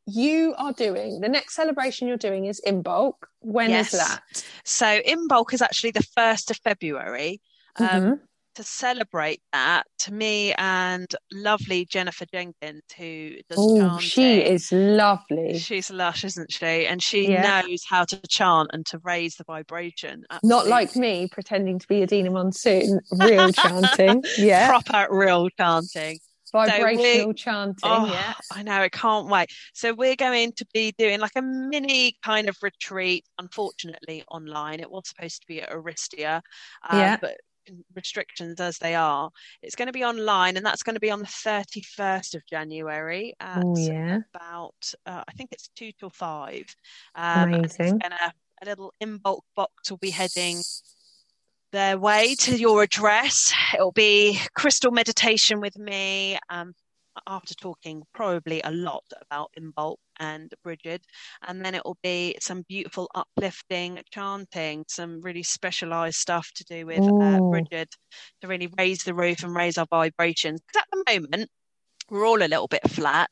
you 0.05 0.53
are 0.57 0.73
doing 0.73 1.19
the 1.19 1.29
next 1.29 1.55
celebration 1.55 2.07
you're 2.07 2.17
doing 2.17 2.45
is 2.45 2.61
Imbolc. 2.65 3.15
When 3.41 3.69
yes. 3.69 3.93
is 3.93 3.99
that? 3.99 4.21
So 4.63 4.85
Imbolc 4.85 5.53
is 5.53 5.61
actually 5.61 5.91
the 5.91 6.03
first 6.15 6.49
of 6.49 6.57
February. 6.57 7.41
Um, 7.77 7.87
mm-hmm 7.87 8.13
to 8.55 8.63
celebrate 8.63 9.41
that 9.51 9.83
to 9.99 10.13
me 10.13 10.53
and 10.53 11.13
lovely 11.31 11.85
Jennifer 11.85 12.25
Jenkins, 12.25 12.83
who 12.97 13.35
does 13.49 13.57
oh, 13.59 13.77
chanting. 13.79 13.99
She 13.99 14.39
is 14.39 14.71
lovely. 14.71 15.57
She's 15.59 15.89
lush, 15.91 16.23
isn't 16.23 16.51
she? 16.51 16.85
And 16.87 17.01
she 17.01 17.29
yeah. 17.29 17.61
knows 17.61 17.83
how 17.87 18.05
to 18.05 18.21
chant 18.27 18.69
and 18.73 18.85
to 18.87 18.99
raise 18.99 19.35
the 19.35 19.43
vibration. 19.43 20.23
Absolutely. 20.29 20.49
Not 20.49 20.67
like 20.67 20.95
me 20.95 21.27
pretending 21.31 21.79
to 21.79 21.87
be 21.87 22.01
a 22.01 22.03
Edina 22.03 22.31
Monsoon, 22.31 22.99
real 23.11 23.51
chanting. 23.51 24.23
Yeah. 24.37 24.67
Proper 24.67 25.07
real 25.13 25.49
chanting. 25.57 26.19
Vibrational 26.51 27.29
so 27.29 27.33
chanting. 27.33 27.75
Oh, 27.83 28.05
yeah. 28.05 28.33
I 28.51 28.61
know, 28.61 28.81
I 28.81 28.89
can't 28.89 29.27
wait. 29.27 29.49
So 29.73 29.93
we're 29.93 30.15
going 30.15 30.51
to 30.53 30.65
be 30.73 30.93
doing 30.97 31.19
like 31.19 31.31
a 31.35 31.41
mini 31.41 32.15
kind 32.23 32.47
of 32.47 32.55
retreat, 32.61 33.25
unfortunately 33.39 34.23
online. 34.29 34.79
It 34.79 34.91
was 34.91 35.07
supposed 35.07 35.41
to 35.41 35.47
be 35.47 35.61
at 35.61 35.71
Aristia. 35.71 36.41
Um, 36.87 36.99
yeah. 36.99 37.17
But 37.19 37.37
restrictions 37.95 38.59
as 38.59 38.77
they 38.77 38.95
are. 38.95 39.29
It's 39.61 39.75
going 39.75 39.87
to 39.87 39.93
be 39.93 40.03
online, 40.03 40.57
and 40.57 40.65
that's 40.65 40.83
going 40.83 40.95
to 40.95 40.99
be 40.99 41.11
on 41.11 41.19
the 41.19 41.25
31st 41.25 42.35
of 42.35 42.45
January 42.45 43.33
at 43.39 43.63
oh, 43.63 43.77
yeah. 43.77 44.19
about, 44.33 44.93
uh, 45.05 45.23
I 45.27 45.31
think 45.33 45.51
it's 45.51 45.69
2 45.75 45.91
till 45.99 46.09
5. 46.09 46.63
Um, 47.15 47.53
Amazing. 47.53 48.01
And 48.03 48.13
a, 48.13 48.33
a 48.61 48.65
little 48.65 48.93
bulk 49.21 49.45
box 49.55 49.89
will 49.89 49.97
be 49.97 50.11
heading 50.11 50.61
their 51.71 51.97
way 51.97 52.35
to 52.35 52.55
your 52.55 52.83
address. 52.83 53.53
It'll 53.73 53.91
be 53.91 54.39
crystal 54.55 54.91
meditation 54.91 55.59
with 55.59 55.77
me. 55.77 56.37
Um, 56.49 56.73
after 57.27 57.53
talking 57.53 58.03
probably 58.13 58.61
a 58.63 58.71
lot 58.71 59.03
about 59.21 59.51
Imbolc 59.59 59.97
and 60.23 60.53
Bridget. 60.63 61.05
And 61.47 61.63
then 61.63 61.75
it 61.75 61.83
will 61.85 61.97
be 62.01 62.35
some 62.39 62.63
beautiful 62.67 63.09
uplifting 63.13 63.99
chanting, 64.11 64.85
some 64.87 65.21
really 65.21 65.43
specialized 65.43 66.17
stuff 66.17 66.49
to 66.55 66.63
do 66.63 66.85
with 66.85 66.99
uh, 67.21 67.39
Bridget 67.49 67.89
to 68.41 68.47
really 68.47 68.69
raise 68.77 69.03
the 69.03 69.13
roof 69.13 69.43
and 69.43 69.55
raise 69.55 69.77
our 69.77 69.87
vibrations. 69.89 70.61
Because 70.61 70.83
at 70.83 70.87
the 70.91 71.19
moment, 71.19 71.49
we're 72.09 72.25
all 72.25 72.41
a 72.41 72.47
little 72.47 72.67
bit 72.67 72.87
flat. 72.89 73.29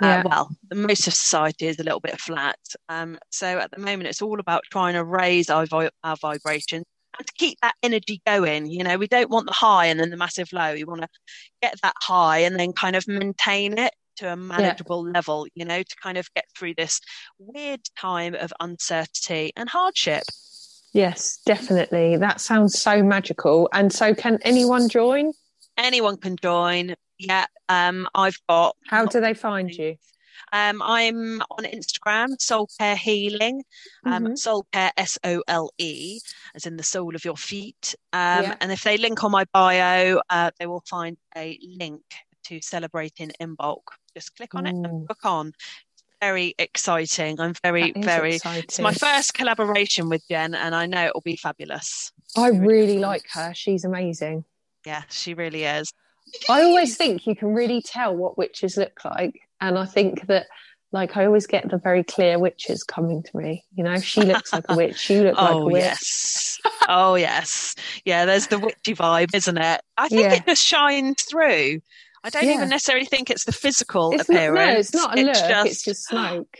Uh, 0.00 0.06
yeah. 0.06 0.22
well, 0.24 0.50
most 0.72 1.06
of 1.06 1.14
society 1.14 1.66
is 1.66 1.78
a 1.78 1.84
little 1.84 2.00
bit 2.00 2.20
flat. 2.20 2.58
Um, 2.88 3.18
so 3.30 3.58
at 3.58 3.70
the 3.70 3.78
moment, 3.78 4.06
it's 4.06 4.22
all 4.22 4.40
about 4.40 4.62
trying 4.70 4.94
to 4.94 5.04
raise 5.04 5.50
our, 5.50 5.66
vi- 5.66 5.90
our 6.02 6.16
vibrations 6.16 6.84
and 7.18 7.26
to 7.26 7.32
keep 7.34 7.58
that 7.60 7.74
energy 7.82 8.20
going. 8.26 8.66
You 8.66 8.84
know, 8.84 8.98
we 8.98 9.06
don't 9.06 9.30
want 9.30 9.46
the 9.46 9.52
high 9.52 9.86
and 9.86 9.98
then 9.98 10.10
the 10.10 10.16
massive 10.16 10.52
low. 10.52 10.74
We 10.74 10.84
want 10.84 11.02
to 11.02 11.08
get 11.62 11.76
that 11.82 11.94
high 12.00 12.38
and 12.38 12.58
then 12.58 12.72
kind 12.72 12.96
of 12.96 13.06
maintain 13.08 13.78
it 13.78 13.92
to 14.16 14.32
a 14.32 14.36
manageable 14.36 15.06
yeah. 15.06 15.12
level, 15.12 15.46
you 15.54 15.64
know, 15.64 15.82
to 15.82 15.96
kind 16.02 16.18
of 16.18 16.32
get 16.34 16.44
through 16.56 16.74
this 16.76 17.00
weird 17.38 17.80
time 17.98 18.34
of 18.34 18.52
uncertainty 18.60 19.52
and 19.56 19.68
hardship. 19.68 20.24
Yes, 20.92 21.40
definitely. 21.44 22.16
That 22.16 22.40
sounds 22.40 22.80
so 22.80 23.02
magical. 23.02 23.68
And 23.72 23.92
so, 23.92 24.14
can 24.14 24.38
anyone 24.42 24.88
join? 24.88 25.32
Anyone 25.76 26.16
can 26.16 26.36
join. 26.36 26.94
Yeah. 27.18 27.46
Um, 27.68 28.08
I've 28.14 28.38
got. 28.48 28.76
How 28.86 29.06
do 29.06 29.20
they 29.20 29.34
find 29.34 29.70
you? 29.70 29.96
Um, 30.52 30.82
I'm 30.82 31.42
on 31.50 31.64
Instagram, 31.64 32.40
Sole 32.40 32.68
Care 32.78 32.94
Healing, 32.94 33.64
um, 34.06 34.24
mm-hmm. 34.24 34.36
Sole 34.36 34.66
Care 34.72 34.92
S 34.96 35.18
O 35.24 35.42
L 35.48 35.70
E, 35.78 36.20
as 36.54 36.66
in 36.66 36.76
the 36.76 36.84
sole 36.84 37.16
of 37.16 37.24
your 37.24 37.36
feet. 37.36 37.96
Um, 38.12 38.44
yeah. 38.44 38.54
And 38.60 38.70
if 38.70 38.84
they 38.84 38.96
link 38.96 39.24
on 39.24 39.32
my 39.32 39.46
bio, 39.52 40.20
uh, 40.30 40.52
they 40.60 40.66
will 40.66 40.84
find 40.86 41.16
a 41.36 41.58
link 41.76 42.02
to 42.44 42.60
celebrating 42.60 43.32
Imbolc. 43.40 43.82
Just 44.16 44.36
click 44.36 44.54
on 44.54 44.66
Ooh. 44.66 44.70
it 44.70 44.74
and 44.74 45.08
book 45.08 45.24
on. 45.24 45.52
Very 46.20 46.54
exciting. 46.58 47.38
I'm 47.40 47.54
very, 47.62 47.92
very. 47.96 48.36
Exciting. 48.36 48.64
It's 48.64 48.80
my 48.80 48.94
first 48.94 49.34
collaboration 49.34 50.08
with 50.08 50.26
Jen, 50.28 50.54
and 50.54 50.74
I 50.74 50.86
know 50.86 51.04
it 51.06 51.14
will 51.14 51.20
be 51.20 51.36
fabulous. 51.36 52.12
I 52.36 52.48
really 52.48 52.98
like 52.98 53.24
her. 53.32 53.52
She's 53.54 53.84
amazing. 53.84 54.44
Yeah, 54.86 55.02
she 55.10 55.34
really 55.34 55.64
is. 55.64 55.92
I 56.48 56.62
always 56.62 56.96
think 56.96 57.26
you 57.26 57.36
can 57.36 57.54
really 57.54 57.82
tell 57.82 58.14
what 58.16 58.38
witches 58.38 58.76
look 58.76 59.04
like. 59.04 59.40
And 59.60 59.78
I 59.78 59.86
think 59.86 60.26
that 60.26 60.46
like 60.92 61.16
I 61.16 61.26
always 61.26 61.46
get 61.46 61.68
the 61.68 61.78
very 61.78 62.04
clear 62.04 62.38
witches 62.38 62.84
coming 62.84 63.22
to 63.22 63.36
me. 63.36 63.64
You 63.74 63.84
know, 63.84 63.98
she 63.98 64.22
looks 64.22 64.52
like 64.52 64.64
a 64.68 64.76
witch, 64.76 65.10
you 65.10 65.24
look 65.24 65.34
oh, 65.36 65.42
like 65.42 65.52
a 65.52 65.54
oh, 65.54 65.64
witch. 65.66 65.82
Yes. 65.82 66.60
oh 66.88 67.14
yes. 67.16 67.74
Yeah, 68.04 68.24
there's 68.24 68.46
the 68.46 68.58
witchy 68.58 68.94
vibe, 68.94 69.34
isn't 69.34 69.58
it? 69.58 69.80
I 69.96 70.08
think 70.08 70.22
yeah. 70.22 70.34
it 70.34 70.46
just 70.46 70.62
shines 70.62 71.22
through. 71.22 71.80
I 72.24 72.30
don't 72.30 72.44
yeah. 72.44 72.54
even 72.54 72.70
necessarily 72.70 73.06
think 73.06 73.30
it's 73.30 73.44
the 73.44 73.52
physical 73.52 74.12
it's 74.12 74.28
appearance. 74.28 74.94
Not, 74.94 75.14
no, 75.14 75.14
it's 75.14 75.16
not 75.16 75.18
a 75.18 75.20
it's 75.20 75.40
look, 75.40 75.50
just, 75.50 75.66
it's 75.66 75.84
just 75.84 76.08
smoke. 76.08 76.56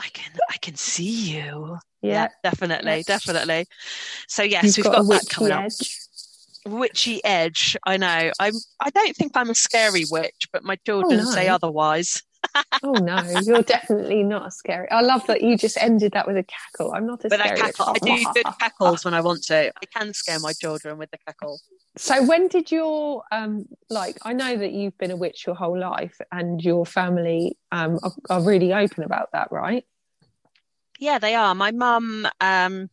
I 0.00 0.08
can 0.08 0.32
I 0.50 0.56
can 0.56 0.74
see 0.74 1.32
you. 1.32 1.78
Yeah, 2.00 2.10
yeah 2.10 2.28
definitely, 2.42 2.96
yes. 2.96 3.04
definitely. 3.04 3.66
So 4.26 4.42
yes, 4.42 4.64
You've 4.64 4.86
we've 4.86 4.92
got, 4.92 5.06
got 5.06 5.20
that 5.20 5.28
coming 5.28 5.52
edge. 5.52 5.74
up 5.80 5.86
witchy 6.66 7.24
edge. 7.24 7.76
I 7.84 7.96
know. 7.96 8.30
I'm. 8.38 8.54
I 8.80 8.90
don't 8.90 9.14
think 9.16 9.32
I'm 9.34 9.50
a 9.50 9.54
scary 9.54 10.04
witch, 10.10 10.48
but 10.52 10.64
my 10.64 10.74
oh, 10.74 10.84
children 10.86 11.20
oh, 11.20 11.24
no. 11.24 11.30
say 11.30 11.48
otherwise. 11.48 12.22
oh 12.82 12.92
no, 12.92 13.22
you're 13.42 13.62
definitely 13.62 14.22
not 14.22 14.48
a 14.48 14.50
scary. 14.50 14.90
I 14.90 15.00
love 15.00 15.26
that 15.26 15.42
you 15.42 15.56
just 15.56 15.76
ended 15.80 16.12
that 16.12 16.26
with 16.26 16.36
a 16.36 16.42
cackle. 16.42 16.92
I'm 16.92 17.06
not 17.06 17.24
a 17.24 17.28
but 17.28 17.38
scary. 17.38 17.60
I, 17.60 17.62
cackle, 17.62 17.86
I 17.88 17.98
do 17.98 18.24
good 18.34 18.46
cackles 18.60 19.04
when 19.04 19.14
I 19.14 19.20
want 19.20 19.44
to. 19.44 19.68
I 19.68 19.86
can 19.96 20.12
scare 20.12 20.40
my 20.40 20.52
children 20.52 20.98
with 20.98 21.10
the 21.10 21.18
cackle. 21.26 21.60
So 21.96 22.24
when 22.24 22.48
did 22.48 22.70
your 22.72 23.22
um 23.30 23.66
like? 23.90 24.16
I 24.22 24.32
know 24.32 24.56
that 24.56 24.72
you've 24.72 24.96
been 24.96 25.10
a 25.10 25.16
witch 25.16 25.46
your 25.46 25.54
whole 25.54 25.78
life, 25.78 26.18
and 26.30 26.62
your 26.62 26.86
family 26.86 27.58
um 27.70 27.98
are, 28.02 28.12
are 28.30 28.42
really 28.42 28.72
open 28.72 29.04
about 29.04 29.30
that, 29.32 29.52
right? 29.52 29.84
Yeah, 30.98 31.18
they 31.18 31.34
are. 31.34 31.54
My 31.54 31.70
mum 31.70 32.26
um 32.40 32.88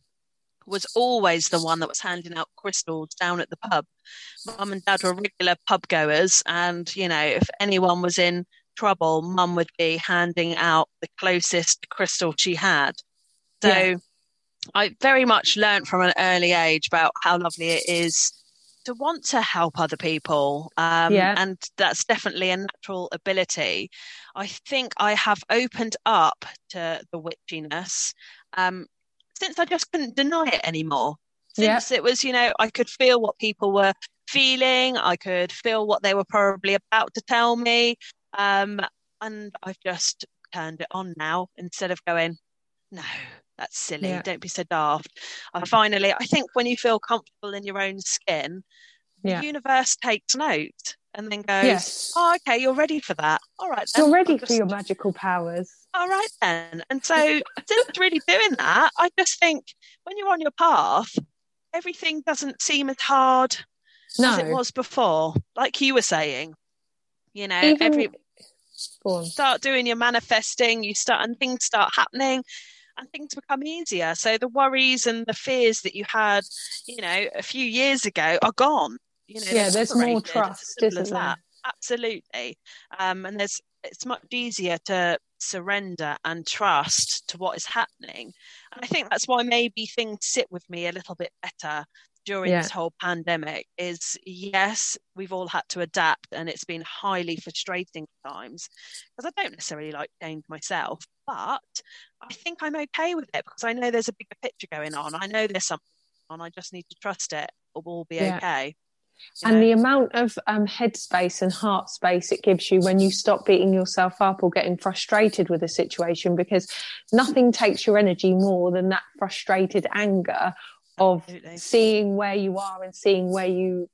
was 0.66 0.86
always 0.94 1.48
the 1.48 1.60
one 1.60 1.80
that 1.80 1.88
was 1.88 2.00
handing 2.00 2.34
out 2.34 2.48
crystals 2.56 3.10
down 3.14 3.40
at 3.40 3.48
the 3.50 3.56
pub. 3.56 3.86
Mum 4.58 4.72
and 4.72 4.84
dad 4.84 5.02
were 5.02 5.14
regular 5.14 5.56
pub 5.66 5.88
goers, 5.88 6.42
and 6.46 6.94
you 6.94 7.08
know, 7.08 7.24
if 7.24 7.48
anyone 7.58 8.02
was 8.02 8.18
in 8.18 8.44
trouble, 8.76 9.22
mum 9.22 9.56
would 9.56 9.70
be 9.78 9.96
handing 9.96 10.56
out 10.56 10.88
the 11.00 11.08
closest 11.18 11.88
crystal 11.88 12.34
she 12.36 12.54
had. 12.54 12.92
So 13.62 13.68
yeah. 13.68 13.96
I 14.74 14.94
very 15.00 15.24
much 15.24 15.56
learned 15.56 15.88
from 15.88 16.02
an 16.02 16.12
early 16.18 16.52
age 16.52 16.86
about 16.86 17.12
how 17.22 17.38
lovely 17.38 17.70
it 17.70 17.84
is 17.88 18.32
to 18.84 18.94
want 18.94 19.24
to 19.26 19.40
help 19.40 19.78
other 19.78 19.96
people. 19.96 20.72
Um, 20.76 21.12
Yeah. 21.12 21.34
And 21.36 21.58
that's 21.76 22.04
definitely 22.04 22.50
a 22.50 22.56
natural 22.56 23.08
ability. 23.12 23.90
I 24.34 24.46
think 24.46 24.92
I 24.98 25.14
have 25.14 25.42
opened 25.50 25.96
up 26.06 26.44
to 26.70 27.02
the 27.12 27.20
witchiness 27.20 28.12
um, 28.56 28.86
since 29.38 29.58
I 29.58 29.64
just 29.64 29.90
couldn't 29.90 30.16
deny 30.16 30.46
it 30.46 30.60
anymore. 30.64 31.16
Yeah. 31.56 31.78
Since 31.78 31.92
it 31.92 32.02
was, 32.02 32.24
you 32.24 32.32
know, 32.32 32.52
I 32.58 32.70
could 32.70 32.88
feel 32.88 33.20
what 33.20 33.38
people 33.38 33.72
were 33.72 33.92
feeling, 34.28 34.96
I 34.96 35.16
could 35.16 35.50
feel 35.50 35.86
what 35.86 36.02
they 36.02 36.14
were 36.14 36.24
probably 36.24 36.74
about 36.74 37.12
to 37.14 37.22
tell 37.22 37.56
me. 37.56 37.96
Um, 38.38 38.80
and 39.20 39.54
I've 39.62 39.80
just 39.84 40.24
turned 40.54 40.80
it 40.80 40.86
on 40.90 41.14
now 41.16 41.48
instead 41.56 41.90
of 41.90 42.04
going, 42.04 42.36
no, 42.92 43.02
that's 43.60 43.78
silly. 43.78 44.08
Yeah. 44.08 44.22
Don't 44.22 44.40
be 44.40 44.48
so 44.48 44.64
daft. 44.64 45.20
I 45.54 45.64
finally, 45.66 46.12
I 46.12 46.24
think 46.24 46.50
when 46.54 46.66
you 46.66 46.76
feel 46.76 46.98
comfortable 46.98 47.54
in 47.54 47.62
your 47.64 47.80
own 47.80 48.00
skin, 48.00 48.64
Yeah. 49.22 49.40
the 49.40 49.46
universe 49.46 49.96
takes 49.96 50.34
note 50.34 50.96
and 51.14 51.30
then 51.30 51.42
goes, 51.42 51.64
Yes. 51.64 52.12
oh, 52.16 52.36
okay, 52.36 52.58
you're 52.58 52.74
ready 52.74 53.00
for 53.00 53.14
that. 53.14 53.40
All 53.58 53.68
right. 53.70 53.88
then, 53.94 54.04
You're 54.06 54.14
ready 54.14 54.32
I'll 54.32 54.46
for 54.46 54.52
your 54.52 54.66
magical 54.66 55.12
powers. 55.12 55.70
all 55.94 56.08
right 56.08 56.28
then. 56.40 56.82
And 56.90 57.04
so 57.04 57.14
since 57.68 57.98
really 57.98 58.20
doing 58.26 58.52
that, 58.58 58.90
I 58.98 59.10
just 59.18 59.38
think 59.38 59.64
when 60.04 60.16
you're 60.16 60.30
on 60.30 60.40
your 60.40 60.52
path, 60.52 61.14
everything 61.74 62.22
doesn't 62.22 62.62
seem 62.62 62.88
as 62.90 63.00
hard 63.00 63.56
No. 64.18 64.32
as 64.32 64.38
it 64.38 64.46
was 64.46 64.70
before. 64.70 65.34
Like 65.54 65.80
you 65.80 65.94
were 65.94 66.02
saying, 66.02 66.54
you 67.34 67.46
know, 67.46 67.60
Even- 67.62 67.82
every 67.82 68.08
start 69.24 69.60
doing 69.60 69.86
your 69.86 69.96
manifesting, 69.96 70.82
you 70.82 70.94
start 70.94 71.22
and 71.24 71.38
things 71.38 71.64
start 71.64 71.92
happening 71.94 72.36
and 72.36 72.44
things 73.08 73.34
become 73.34 73.62
easier. 73.62 74.14
So 74.14 74.38
the 74.38 74.48
worries 74.48 75.06
and 75.06 75.26
the 75.26 75.34
fears 75.34 75.80
that 75.82 75.94
you 75.94 76.04
had, 76.08 76.44
you 76.86 77.00
know, 77.00 77.26
a 77.34 77.42
few 77.42 77.64
years 77.64 78.06
ago 78.06 78.38
are 78.42 78.52
gone. 78.52 78.98
You 79.26 79.40
know, 79.40 79.52
Yeah, 79.52 79.70
there's 79.70 79.94
more 79.94 80.20
separated. 80.20 80.26
It's 80.26 80.26
as 80.26 80.32
trust, 80.32 80.82
isn't 80.82 81.02
as 81.02 81.10
there? 81.10 81.20
that. 81.20 81.38
Absolutely. 81.66 82.58
Um, 82.98 83.26
and 83.26 83.38
there's 83.38 83.60
it's 83.82 84.04
much 84.04 84.22
easier 84.30 84.76
to 84.86 85.18
surrender 85.38 86.16
and 86.24 86.46
trust 86.46 87.28
to 87.28 87.38
what 87.38 87.56
is 87.56 87.66
happening. 87.66 88.32
And 88.72 88.84
I 88.84 88.86
think 88.86 89.08
that's 89.08 89.26
why 89.26 89.42
maybe 89.42 89.86
things 89.86 90.18
sit 90.22 90.46
with 90.50 90.68
me 90.68 90.86
a 90.86 90.92
little 90.92 91.14
bit 91.14 91.32
better 91.42 91.84
during 92.30 92.52
Yeah. 92.52 92.62
this 92.62 92.70
whole 92.70 92.92
pandemic 93.00 93.66
is 93.76 94.16
yes, 94.24 94.96
we've 95.16 95.32
all 95.32 95.48
had 95.48 95.64
to 95.70 95.80
adapt 95.80 96.28
and 96.30 96.48
it's 96.48 96.64
been 96.64 96.82
highly 96.86 97.34
frustrating 97.34 98.06
times 98.24 98.68
because 99.16 99.32
I 99.36 99.42
don't 99.42 99.50
necessarily 99.50 99.90
like 99.90 100.10
change 100.22 100.44
myself, 100.48 101.04
but 101.26 101.60
I 102.22 102.32
think 102.32 102.58
I'm 102.62 102.76
okay 102.76 103.16
with 103.16 103.28
it 103.34 103.44
because 103.44 103.64
I 103.64 103.72
know 103.72 103.90
there's 103.90 104.06
a 104.06 104.12
bigger 104.12 104.36
picture 104.40 104.68
going 104.70 104.94
on. 104.94 105.16
I 105.16 105.26
know 105.26 105.48
there's 105.48 105.66
something 105.66 105.84
on. 106.30 106.40
I 106.40 106.50
just 106.50 106.72
need 106.72 106.86
to 106.90 106.96
trust 107.02 107.32
it 107.32 107.50
or 107.74 107.82
we'll 107.84 108.04
be 108.04 108.16
Yeah. 108.16 108.36
okay. 108.36 108.76
And 109.42 109.56
know? 109.56 109.60
the 109.60 109.72
amount 109.72 110.14
of 110.14 110.38
um, 110.46 110.66
headspace 110.68 111.42
and 111.42 111.52
heart 111.52 111.90
space 111.90 112.30
it 112.30 112.42
gives 112.42 112.70
you 112.70 112.78
when 112.78 113.00
you 113.00 113.10
stop 113.10 113.44
beating 113.44 113.74
yourself 113.74 114.14
up 114.20 114.44
or 114.44 114.50
getting 114.50 114.78
frustrated 114.78 115.48
with 115.48 115.64
a 115.64 115.68
situation 115.68 116.36
because 116.36 116.70
nothing 117.12 117.50
takes 117.50 117.88
your 117.88 117.98
energy 117.98 118.34
more 118.34 118.70
than 118.70 118.90
that 118.90 119.02
frustrated 119.18 119.88
anger 119.92 120.54
of 121.00 121.22
Absolutely. 121.22 121.56
seeing 121.56 122.14
where 122.14 122.34
you 122.34 122.58
are 122.58 122.84
and 122.84 122.94
seeing 122.94 123.32
where 123.32 123.46
you 123.46 123.88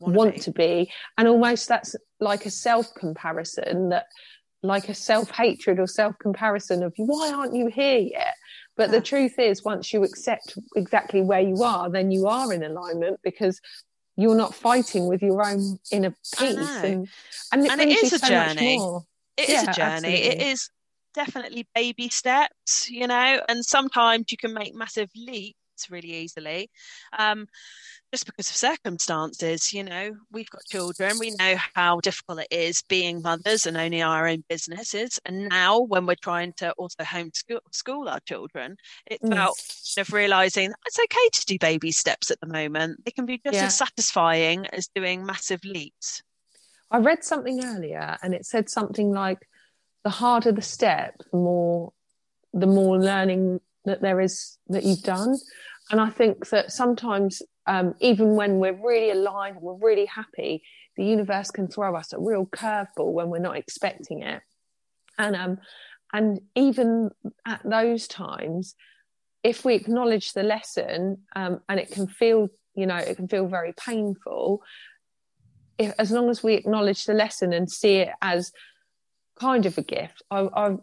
Wanna 0.00 0.14
want 0.14 0.34
be. 0.34 0.40
to 0.40 0.50
be 0.50 0.92
and 1.16 1.26
almost 1.28 1.68
that's 1.68 1.96
like 2.20 2.44
a 2.44 2.50
self 2.50 2.92
comparison 2.94 3.88
that 3.88 4.06
like 4.62 4.88
a 4.88 4.94
self 4.94 5.30
hatred 5.30 5.78
or 5.78 5.86
self 5.86 6.14
comparison 6.20 6.82
of 6.82 6.92
why 6.96 7.32
aren't 7.32 7.54
you 7.54 7.68
here 7.68 7.98
yet 7.98 8.34
but 8.76 8.90
the 8.90 9.00
truth 9.00 9.38
is 9.38 9.64
once 9.64 9.92
you 9.92 10.04
accept 10.04 10.56
exactly 10.76 11.22
where 11.22 11.40
you 11.40 11.62
are 11.62 11.90
then 11.90 12.10
you 12.10 12.26
are 12.26 12.52
in 12.52 12.62
alignment 12.62 13.18
because 13.24 13.60
you're 14.16 14.36
not 14.36 14.54
fighting 14.54 15.06
with 15.06 15.22
your 15.22 15.42
own 15.42 15.78
inner 15.90 16.14
peace 16.38 16.76
and 16.82 17.08
and 17.52 17.66
it, 17.66 17.72
And 17.72 17.80
it 17.80 17.88
is 18.04 18.12
a 18.12 18.18
so 18.18 18.26
journey. 18.26 18.82
It 19.36 19.48
is 19.48 19.62
Yeah, 19.62 19.70
a 19.70 19.74
journey. 19.74 20.08
It 20.08 20.24
absolutely. 20.24 20.46
is 20.50 20.70
definitely 21.14 21.68
baby 21.74 22.08
steps, 22.08 22.90
you 22.90 23.06
know, 23.06 23.40
and 23.48 23.64
sometimes 23.64 24.26
you 24.30 24.36
can 24.36 24.52
make 24.52 24.74
massive 24.74 25.08
leaps 25.16 25.56
really 25.90 26.12
easily. 26.12 26.70
Um, 27.16 27.46
just 28.12 28.26
because 28.26 28.48
of 28.48 28.56
circumstances, 28.56 29.72
you 29.72 29.84
know, 29.84 30.16
we've 30.32 30.48
got 30.50 30.64
children, 30.64 31.18
we 31.18 31.30
know 31.32 31.56
how 31.74 32.00
difficult 32.00 32.40
it 32.40 32.48
is 32.50 32.82
being 32.88 33.20
mothers 33.22 33.66
and 33.66 33.76
owning 33.76 34.02
our 34.02 34.26
own 34.26 34.44
businesses. 34.48 35.18
And 35.26 35.48
now, 35.48 35.80
when 35.80 36.06
we're 36.06 36.14
trying 36.14 36.54
to 36.54 36.72
also 36.72 37.02
homeschool 37.04 37.60
school 37.72 38.08
our 38.08 38.20
children, 38.20 38.76
it's 39.06 39.22
Mm. 39.22 39.32
about 39.32 39.56
of 39.98 40.12
realizing 40.12 40.72
it's 40.86 40.98
okay 40.98 41.28
to 41.32 41.46
do 41.46 41.58
baby 41.58 41.92
steps 41.92 42.30
at 42.30 42.40
the 42.40 42.46
moment. 42.46 43.04
They 43.04 43.10
can 43.10 43.26
be 43.26 43.38
just 43.38 43.54
Yeah. 43.54 43.66
as 43.66 43.76
satisfying 43.76 44.66
as 44.66 44.88
doing 44.94 45.26
massive 45.26 45.64
leaps. 45.64 46.22
I 46.90 46.98
read 46.98 47.24
something 47.24 47.62
earlier 47.62 48.16
and 48.22 48.34
it 48.34 48.46
said 48.46 48.70
something 48.70 49.10
like 49.10 49.46
the 50.04 50.10
harder 50.10 50.52
the 50.52 50.62
step, 50.62 51.16
the 51.30 51.36
more 51.38 51.92
the 52.54 52.66
more 52.66 52.98
learning 52.98 53.60
that 53.88 54.00
there 54.02 54.20
is 54.20 54.58
that 54.68 54.84
you've 54.84 55.02
done. 55.02 55.36
And 55.90 56.00
I 56.00 56.10
think 56.10 56.48
that 56.50 56.72
sometimes 56.72 57.42
um, 57.66 57.94
even 58.00 58.34
when 58.36 58.58
we're 58.58 58.72
really 58.72 59.10
aligned 59.10 59.56
and 59.56 59.64
we're 59.64 59.74
really 59.88 60.06
happy, 60.06 60.62
the 60.96 61.04
universe 61.04 61.50
can 61.50 61.68
throw 61.68 61.94
us 61.96 62.12
a 62.12 62.18
real 62.18 62.46
curveball 62.46 63.12
when 63.12 63.28
we're 63.28 63.38
not 63.38 63.56
expecting 63.56 64.22
it. 64.22 64.42
And 65.18 65.36
um 65.36 65.58
and 66.12 66.40
even 66.54 67.10
at 67.46 67.60
those 67.64 68.08
times, 68.08 68.74
if 69.42 69.64
we 69.64 69.74
acknowledge 69.74 70.32
the 70.32 70.42
lesson 70.42 71.18
um, 71.36 71.60
and 71.68 71.78
it 71.78 71.90
can 71.90 72.06
feel, 72.06 72.48
you 72.74 72.86
know, 72.86 72.96
it 72.96 73.16
can 73.16 73.28
feel 73.28 73.46
very 73.46 73.74
painful, 73.74 74.62
if, 75.78 75.92
as 75.98 76.10
long 76.10 76.30
as 76.30 76.42
we 76.42 76.54
acknowledge 76.54 77.04
the 77.04 77.14
lesson 77.14 77.52
and 77.52 77.70
see 77.70 77.96
it 77.96 78.08
as 78.22 78.52
kind 79.38 79.66
of 79.66 79.76
a 79.78 79.82
gift, 79.82 80.22
I, 80.30 80.40
I, 80.40 80.76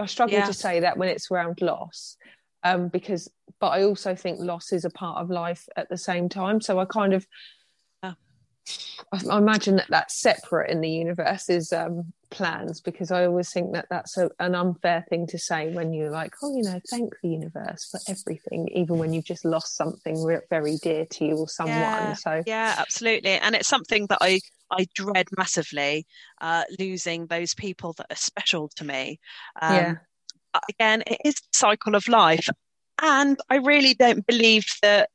I 0.00 0.06
struggle 0.06 0.38
Yeah. 0.38 0.46
to 0.46 0.54
say 0.54 0.80
that 0.80 0.96
when 0.96 1.08
it's 1.10 1.30
around 1.30 1.60
loss, 1.60 2.16
um, 2.64 2.88
because, 2.88 3.30
but 3.60 3.68
I 3.68 3.84
also 3.84 4.14
think 4.14 4.40
loss 4.40 4.72
is 4.72 4.84
a 4.84 4.90
part 4.90 5.22
of 5.22 5.30
life 5.30 5.68
at 5.76 5.88
the 5.88 5.98
same 5.98 6.28
time. 6.28 6.60
So 6.60 6.78
I 6.78 6.84
kind 6.84 7.12
of, 7.14 7.26
I 9.12 9.36
imagine 9.36 9.76
that 9.76 9.88
that's 9.88 10.20
separate 10.20 10.70
in 10.70 10.80
the 10.80 10.88
universe's 10.88 11.72
um, 11.72 12.12
plans 12.30 12.80
because 12.80 13.10
I 13.10 13.26
always 13.26 13.50
think 13.50 13.72
that 13.74 13.86
that's 13.90 14.16
a, 14.16 14.30
an 14.38 14.54
unfair 14.54 15.04
thing 15.08 15.26
to 15.28 15.38
say 15.38 15.68
when 15.68 15.92
you're 15.92 16.10
like, 16.10 16.32
oh, 16.42 16.56
you 16.56 16.62
know, 16.62 16.80
thank 16.88 17.12
the 17.22 17.28
universe 17.28 17.88
for 17.90 18.00
everything, 18.08 18.68
even 18.74 18.98
when 18.98 19.12
you've 19.12 19.24
just 19.24 19.44
lost 19.44 19.76
something 19.76 20.38
very 20.48 20.76
dear 20.76 21.04
to 21.06 21.24
you 21.24 21.36
or 21.36 21.48
someone. 21.48 21.80
Yeah. 21.80 22.14
So 22.14 22.42
Yeah, 22.46 22.74
absolutely. 22.78 23.32
And 23.32 23.54
it's 23.54 23.68
something 23.68 24.06
that 24.06 24.18
I 24.20 24.40
I 24.70 24.86
dread 24.94 25.26
massively, 25.36 26.06
uh, 26.40 26.64
losing 26.78 27.26
those 27.26 27.54
people 27.54 27.92
that 27.98 28.06
are 28.10 28.16
special 28.16 28.70
to 28.76 28.84
me. 28.84 29.20
Um, 29.60 29.74
Yeah. 29.74 29.94
Again, 30.68 31.02
it 31.06 31.18
is 31.24 31.34
the 31.36 31.48
cycle 31.52 31.94
of 31.94 32.08
life. 32.08 32.48
And 33.00 33.38
I 33.50 33.56
really 33.56 33.94
don't 33.94 34.26
believe 34.26 34.64
that 34.82 35.10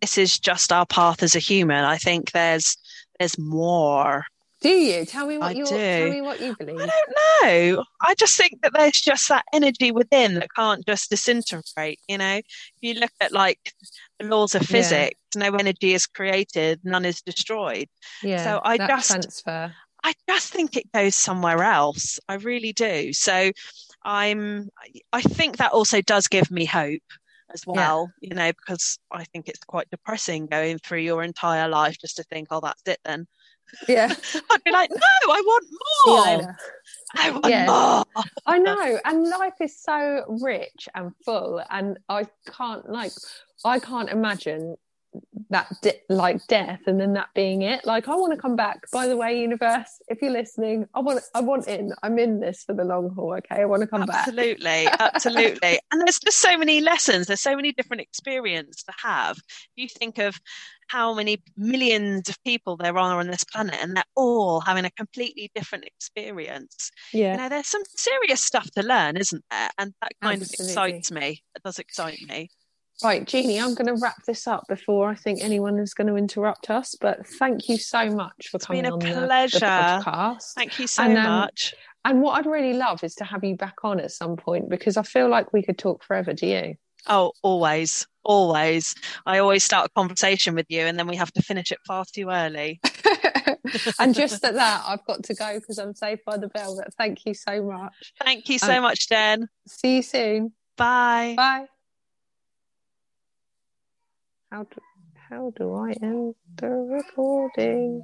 this 0.00 0.18
is 0.18 0.38
just 0.38 0.72
our 0.72 0.86
path 0.86 1.22
as 1.22 1.34
a 1.36 1.38
human. 1.40 1.84
I 1.84 1.98
think 1.98 2.32
there's 2.32 2.76
there's 3.18 3.38
more. 3.38 4.24
Do 4.60 4.70
you 4.70 5.04
tell 5.04 5.26
me 5.28 5.38
what 5.38 5.54
you 5.54 5.64
do. 5.64 5.70
tell 5.76 6.10
me 6.10 6.20
what 6.20 6.40
you 6.40 6.56
believe? 6.56 6.80
I 6.80 6.86
don't 6.86 7.76
know. 7.76 7.84
I 8.00 8.14
just 8.16 8.36
think 8.36 8.60
that 8.62 8.72
there's 8.74 9.00
just 9.00 9.28
that 9.28 9.44
energy 9.52 9.92
within 9.92 10.34
that 10.34 10.48
can't 10.56 10.84
just 10.84 11.10
disintegrate. 11.10 12.00
You 12.08 12.18
know, 12.18 12.36
if 12.38 12.44
you 12.80 12.94
look 12.94 13.12
at 13.20 13.30
like 13.30 13.72
the 14.18 14.26
laws 14.26 14.56
of 14.56 14.62
Yeah. 14.62 14.66
physics, 14.66 15.20
no 15.36 15.54
energy 15.54 15.94
is 15.94 16.06
created, 16.06 16.80
none 16.82 17.04
is 17.04 17.22
destroyed. 17.22 17.88
Yeah, 18.22 18.42
So 18.42 18.60
I 18.64 18.78
just- 18.78 19.10
transfer. 19.10 19.72
I 20.02 20.12
just 20.28 20.52
think 20.52 20.76
it 20.76 20.90
goes 20.92 21.14
somewhere 21.16 21.62
else. 21.62 22.18
I 22.28 22.34
really 22.34 22.72
do. 22.72 23.12
So 23.12 23.50
I'm 24.08 24.70
I 25.12 25.20
think 25.20 25.58
that 25.58 25.72
also 25.72 26.00
does 26.00 26.28
give 26.28 26.50
me 26.50 26.64
hope 26.64 27.02
as 27.52 27.66
well, 27.66 28.10
you 28.22 28.34
know, 28.34 28.50
because 28.52 28.98
I 29.12 29.24
think 29.24 29.48
it's 29.48 29.62
quite 29.64 29.90
depressing 29.90 30.46
going 30.46 30.78
through 30.78 31.00
your 31.00 31.22
entire 31.22 31.68
life 31.68 31.98
just 32.00 32.16
to 32.16 32.22
think, 32.22 32.48
oh, 32.50 32.60
that's 32.60 32.82
it 32.86 32.98
then. 33.04 33.26
Yeah, 33.86 34.08
I'd 34.50 34.64
be 34.64 34.70
like, 34.70 34.88
no, 34.90 35.32
I 35.32 35.42
want 35.44 35.66
more. 36.06 36.56
I 37.16 37.30
want 37.32 37.46
Yeah. 37.48 37.66
more. 37.66 38.24
I 38.46 38.58
know, 38.58 38.98
and 39.04 39.28
life 39.28 39.60
is 39.60 39.78
so 39.78 40.24
rich 40.42 40.88
and 40.94 41.12
full, 41.26 41.62
and 41.68 41.98
I 42.08 42.28
can't 42.56 42.88
like, 42.88 43.12
I 43.62 43.78
can't 43.78 44.08
imagine 44.08 44.76
that 45.50 45.68
like 46.08 46.46
death 46.46 46.80
and 46.86 47.00
then 47.00 47.14
that 47.14 47.28
being 47.34 47.62
it. 47.62 47.84
Like, 47.86 48.08
I 48.08 48.14
want 48.16 48.34
to 48.34 48.40
come 48.40 48.56
back. 48.56 48.90
By 48.92 49.06
the 49.06 49.16
way, 49.16 49.40
universe, 49.40 50.00
if 50.08 50.20
you're 50.20 50.32
listening, 50.32 50.86
I 50.94 51.00
want, 51.00 51.20
I 51.34 51.40
want 51.40 51.66
in. 51.68 51.92
I'm 52.02 52.18
in 52.18 52.40
this 52.40 52.64
for 52.64 52.74
the 52.74 52.84
long 52.84 53.10
haul. 53.14 53.34
Okay, 53.38 53.62
I 53.62 53.64
want 53.64 53.82
to 53.82 53.86
come 53.86 54.04
back. 54.04 54.28
Absolutely, 54.28 54.86
absolutely. 54.98 55.80
And 55.90 56.02
there's 56.02 56.18
just 56.18 56.38
so 56.38 56.58
many 56.58 56.80
lessons. 56.80 57.26
There's 57.26 57.40
so 57.40 57.56
many 57.56 57.72
different 57.72 58.02
experiences 58.02 58.82
to 58.84 58.92
have. 59.02 59.38
You 59.74 59.88
think 59.88 60.18
of 60.18 60.38
how 60.88 61.14
many 61.14 61.42
millions 61.56 62.28
of 62.28 62.42
people 62.44 62.76
there 62.76 62.96
are 62.98 63.20
on 63.20 63.28
this 63.28 63.44
planet, 63.44 63.76
and 63.80 63.96
they're 63.96 64.04
all 64.16 64.60
having 64.60 64.84
a 64.84 64.90
completely 64.90 65.50
different 65.54 65.84
experience. 65.84 66.90
Yeah, 67.12 67.32
You 67.32 67.38
know, 67.38 67.48
there's 67.48 67.68
some 67.68 67.82
serious 67.96 68.44
stuff 68.44 68.70
to 68.72 68.82
learn, 68.82 69.16
isn't 69.16 69.44
there? 69.50 69.70
And 69.78 69.94
that 70.02 70.12
kind 70.22 70.42
Absolutely. 70.42 70.64
of 70.64 70.68
excites 70.68 71.10
me. 71.10 71.42
It 71.54 71.62
does 71.62 71.78
excite 71.78 72.20
me. 72.28 72.50
Right, 73.02 73.24
Jeannie, 73.24 73.60
I'm 73.60 73.74
going 73.74 73.86
to 73.86 74.00
wrap 74.02 74.24
this 74.26 74.46
up 74.48 74.64
before 74.68 75.08
I 75.08 75.14
think 75.14 75.40
anyone 75.42 75.78
is 75.78 75.94
going 75.94 76.08
to 76.08 76.16
interrupt 76.16 76.68
us. 76.68 76.96
But 77.00 77.24
thank 77.26 77.68
you 77.68 77.78
so 77.78 78.10
much 78.10 78.48
for 78.50 78.56
It's 78.56 78.66
coming 78.66 78.82
been 78.82 78.90
a 78.90 78.94
on 78.94 78.98
the- 78.98 79.20
the, 79.20 79.26
pleasure. 79.26 79.58
podcast. 79.60 80.52
Thank 80.56 80.78
you 80.80 80.86
so 80.88 81.04
And, 81.04 81.16
um, 81.16 81.24
much. 81.24 81.74
And 82.04 82.22
what 82.22 82.38
I'd 82.38 82.46
really 82.50 82.72
love 82.72 83.04
is 83.04 83.14
to 83.16 83.24
have 83.24 83.44
you 83.44 83.54
back 83.56 83.76
on 83.84 84.00
at 84.00 84.10
some 84.10 84.36
point 84.36 84.68
because 84.68 84.96
I 84.96 85.02
feel 85.02 85.28
like 85.28 85.52
we 85.52 85.62
could 85.62 85.78
talk 85.78 86.02
forever. 86.02 86.32
Do 86.32 86.46
you? 86.46 86.74
Oh, 87.06 87.32
always, 87.42 88.06
always. 88.24 88.94
I 89.26 89.38
always 89.38 89.62
start 89.62 89.86
a 89.86 89.90
conversation 90.00 90.54
with 90.54 90.66
you 90.68 90.80
and 90.80 90.98
then 90.98 91.06
we 91.06 91.16
have 91.16 91.32
to 91.32 91.42
finish 91.42 91.70
it 91.70 91.78
far 91.86 92.04
too 92.04 92.30
early. 92.30 92.80
and 93.98 94.14
just 94.14 94.42
at 94.44 94.54
that, 94.54 94.84
I've 94.86 95.04
got 95.06 95.22
to 95.24 95.34
go 95.34 95.54
because 95.60 95.78
I'm 95.78 95.94
saved 95.94 96.22
by 96.26 96.36
the 96.36 96.48
bell. 96.48 96.76
But 96.76 96.92
thank 96.94 97.26
you 97.26 97.34
so 97.34 97.62
much. 97.62 98.12
Thank 98.24 98.48
you 98.48 98.58
so 98.58 98.74
Um, 98.76 98.82
much, 98.82 99.08
Jen. 99.08 99.48
See 99.68 99.96
you 99.96 100.02
soon. 100.02 100.52
Bye. 100.76 101.34
Bye. 101.36 101.66
How 104.50 104.64
do, 104.64 104.80
how 105.30 105.50
do 105.56 105.74
I 105.74 105.92
end 106.02 106.34
the 106.58 106.68
recording? 106.68 108.02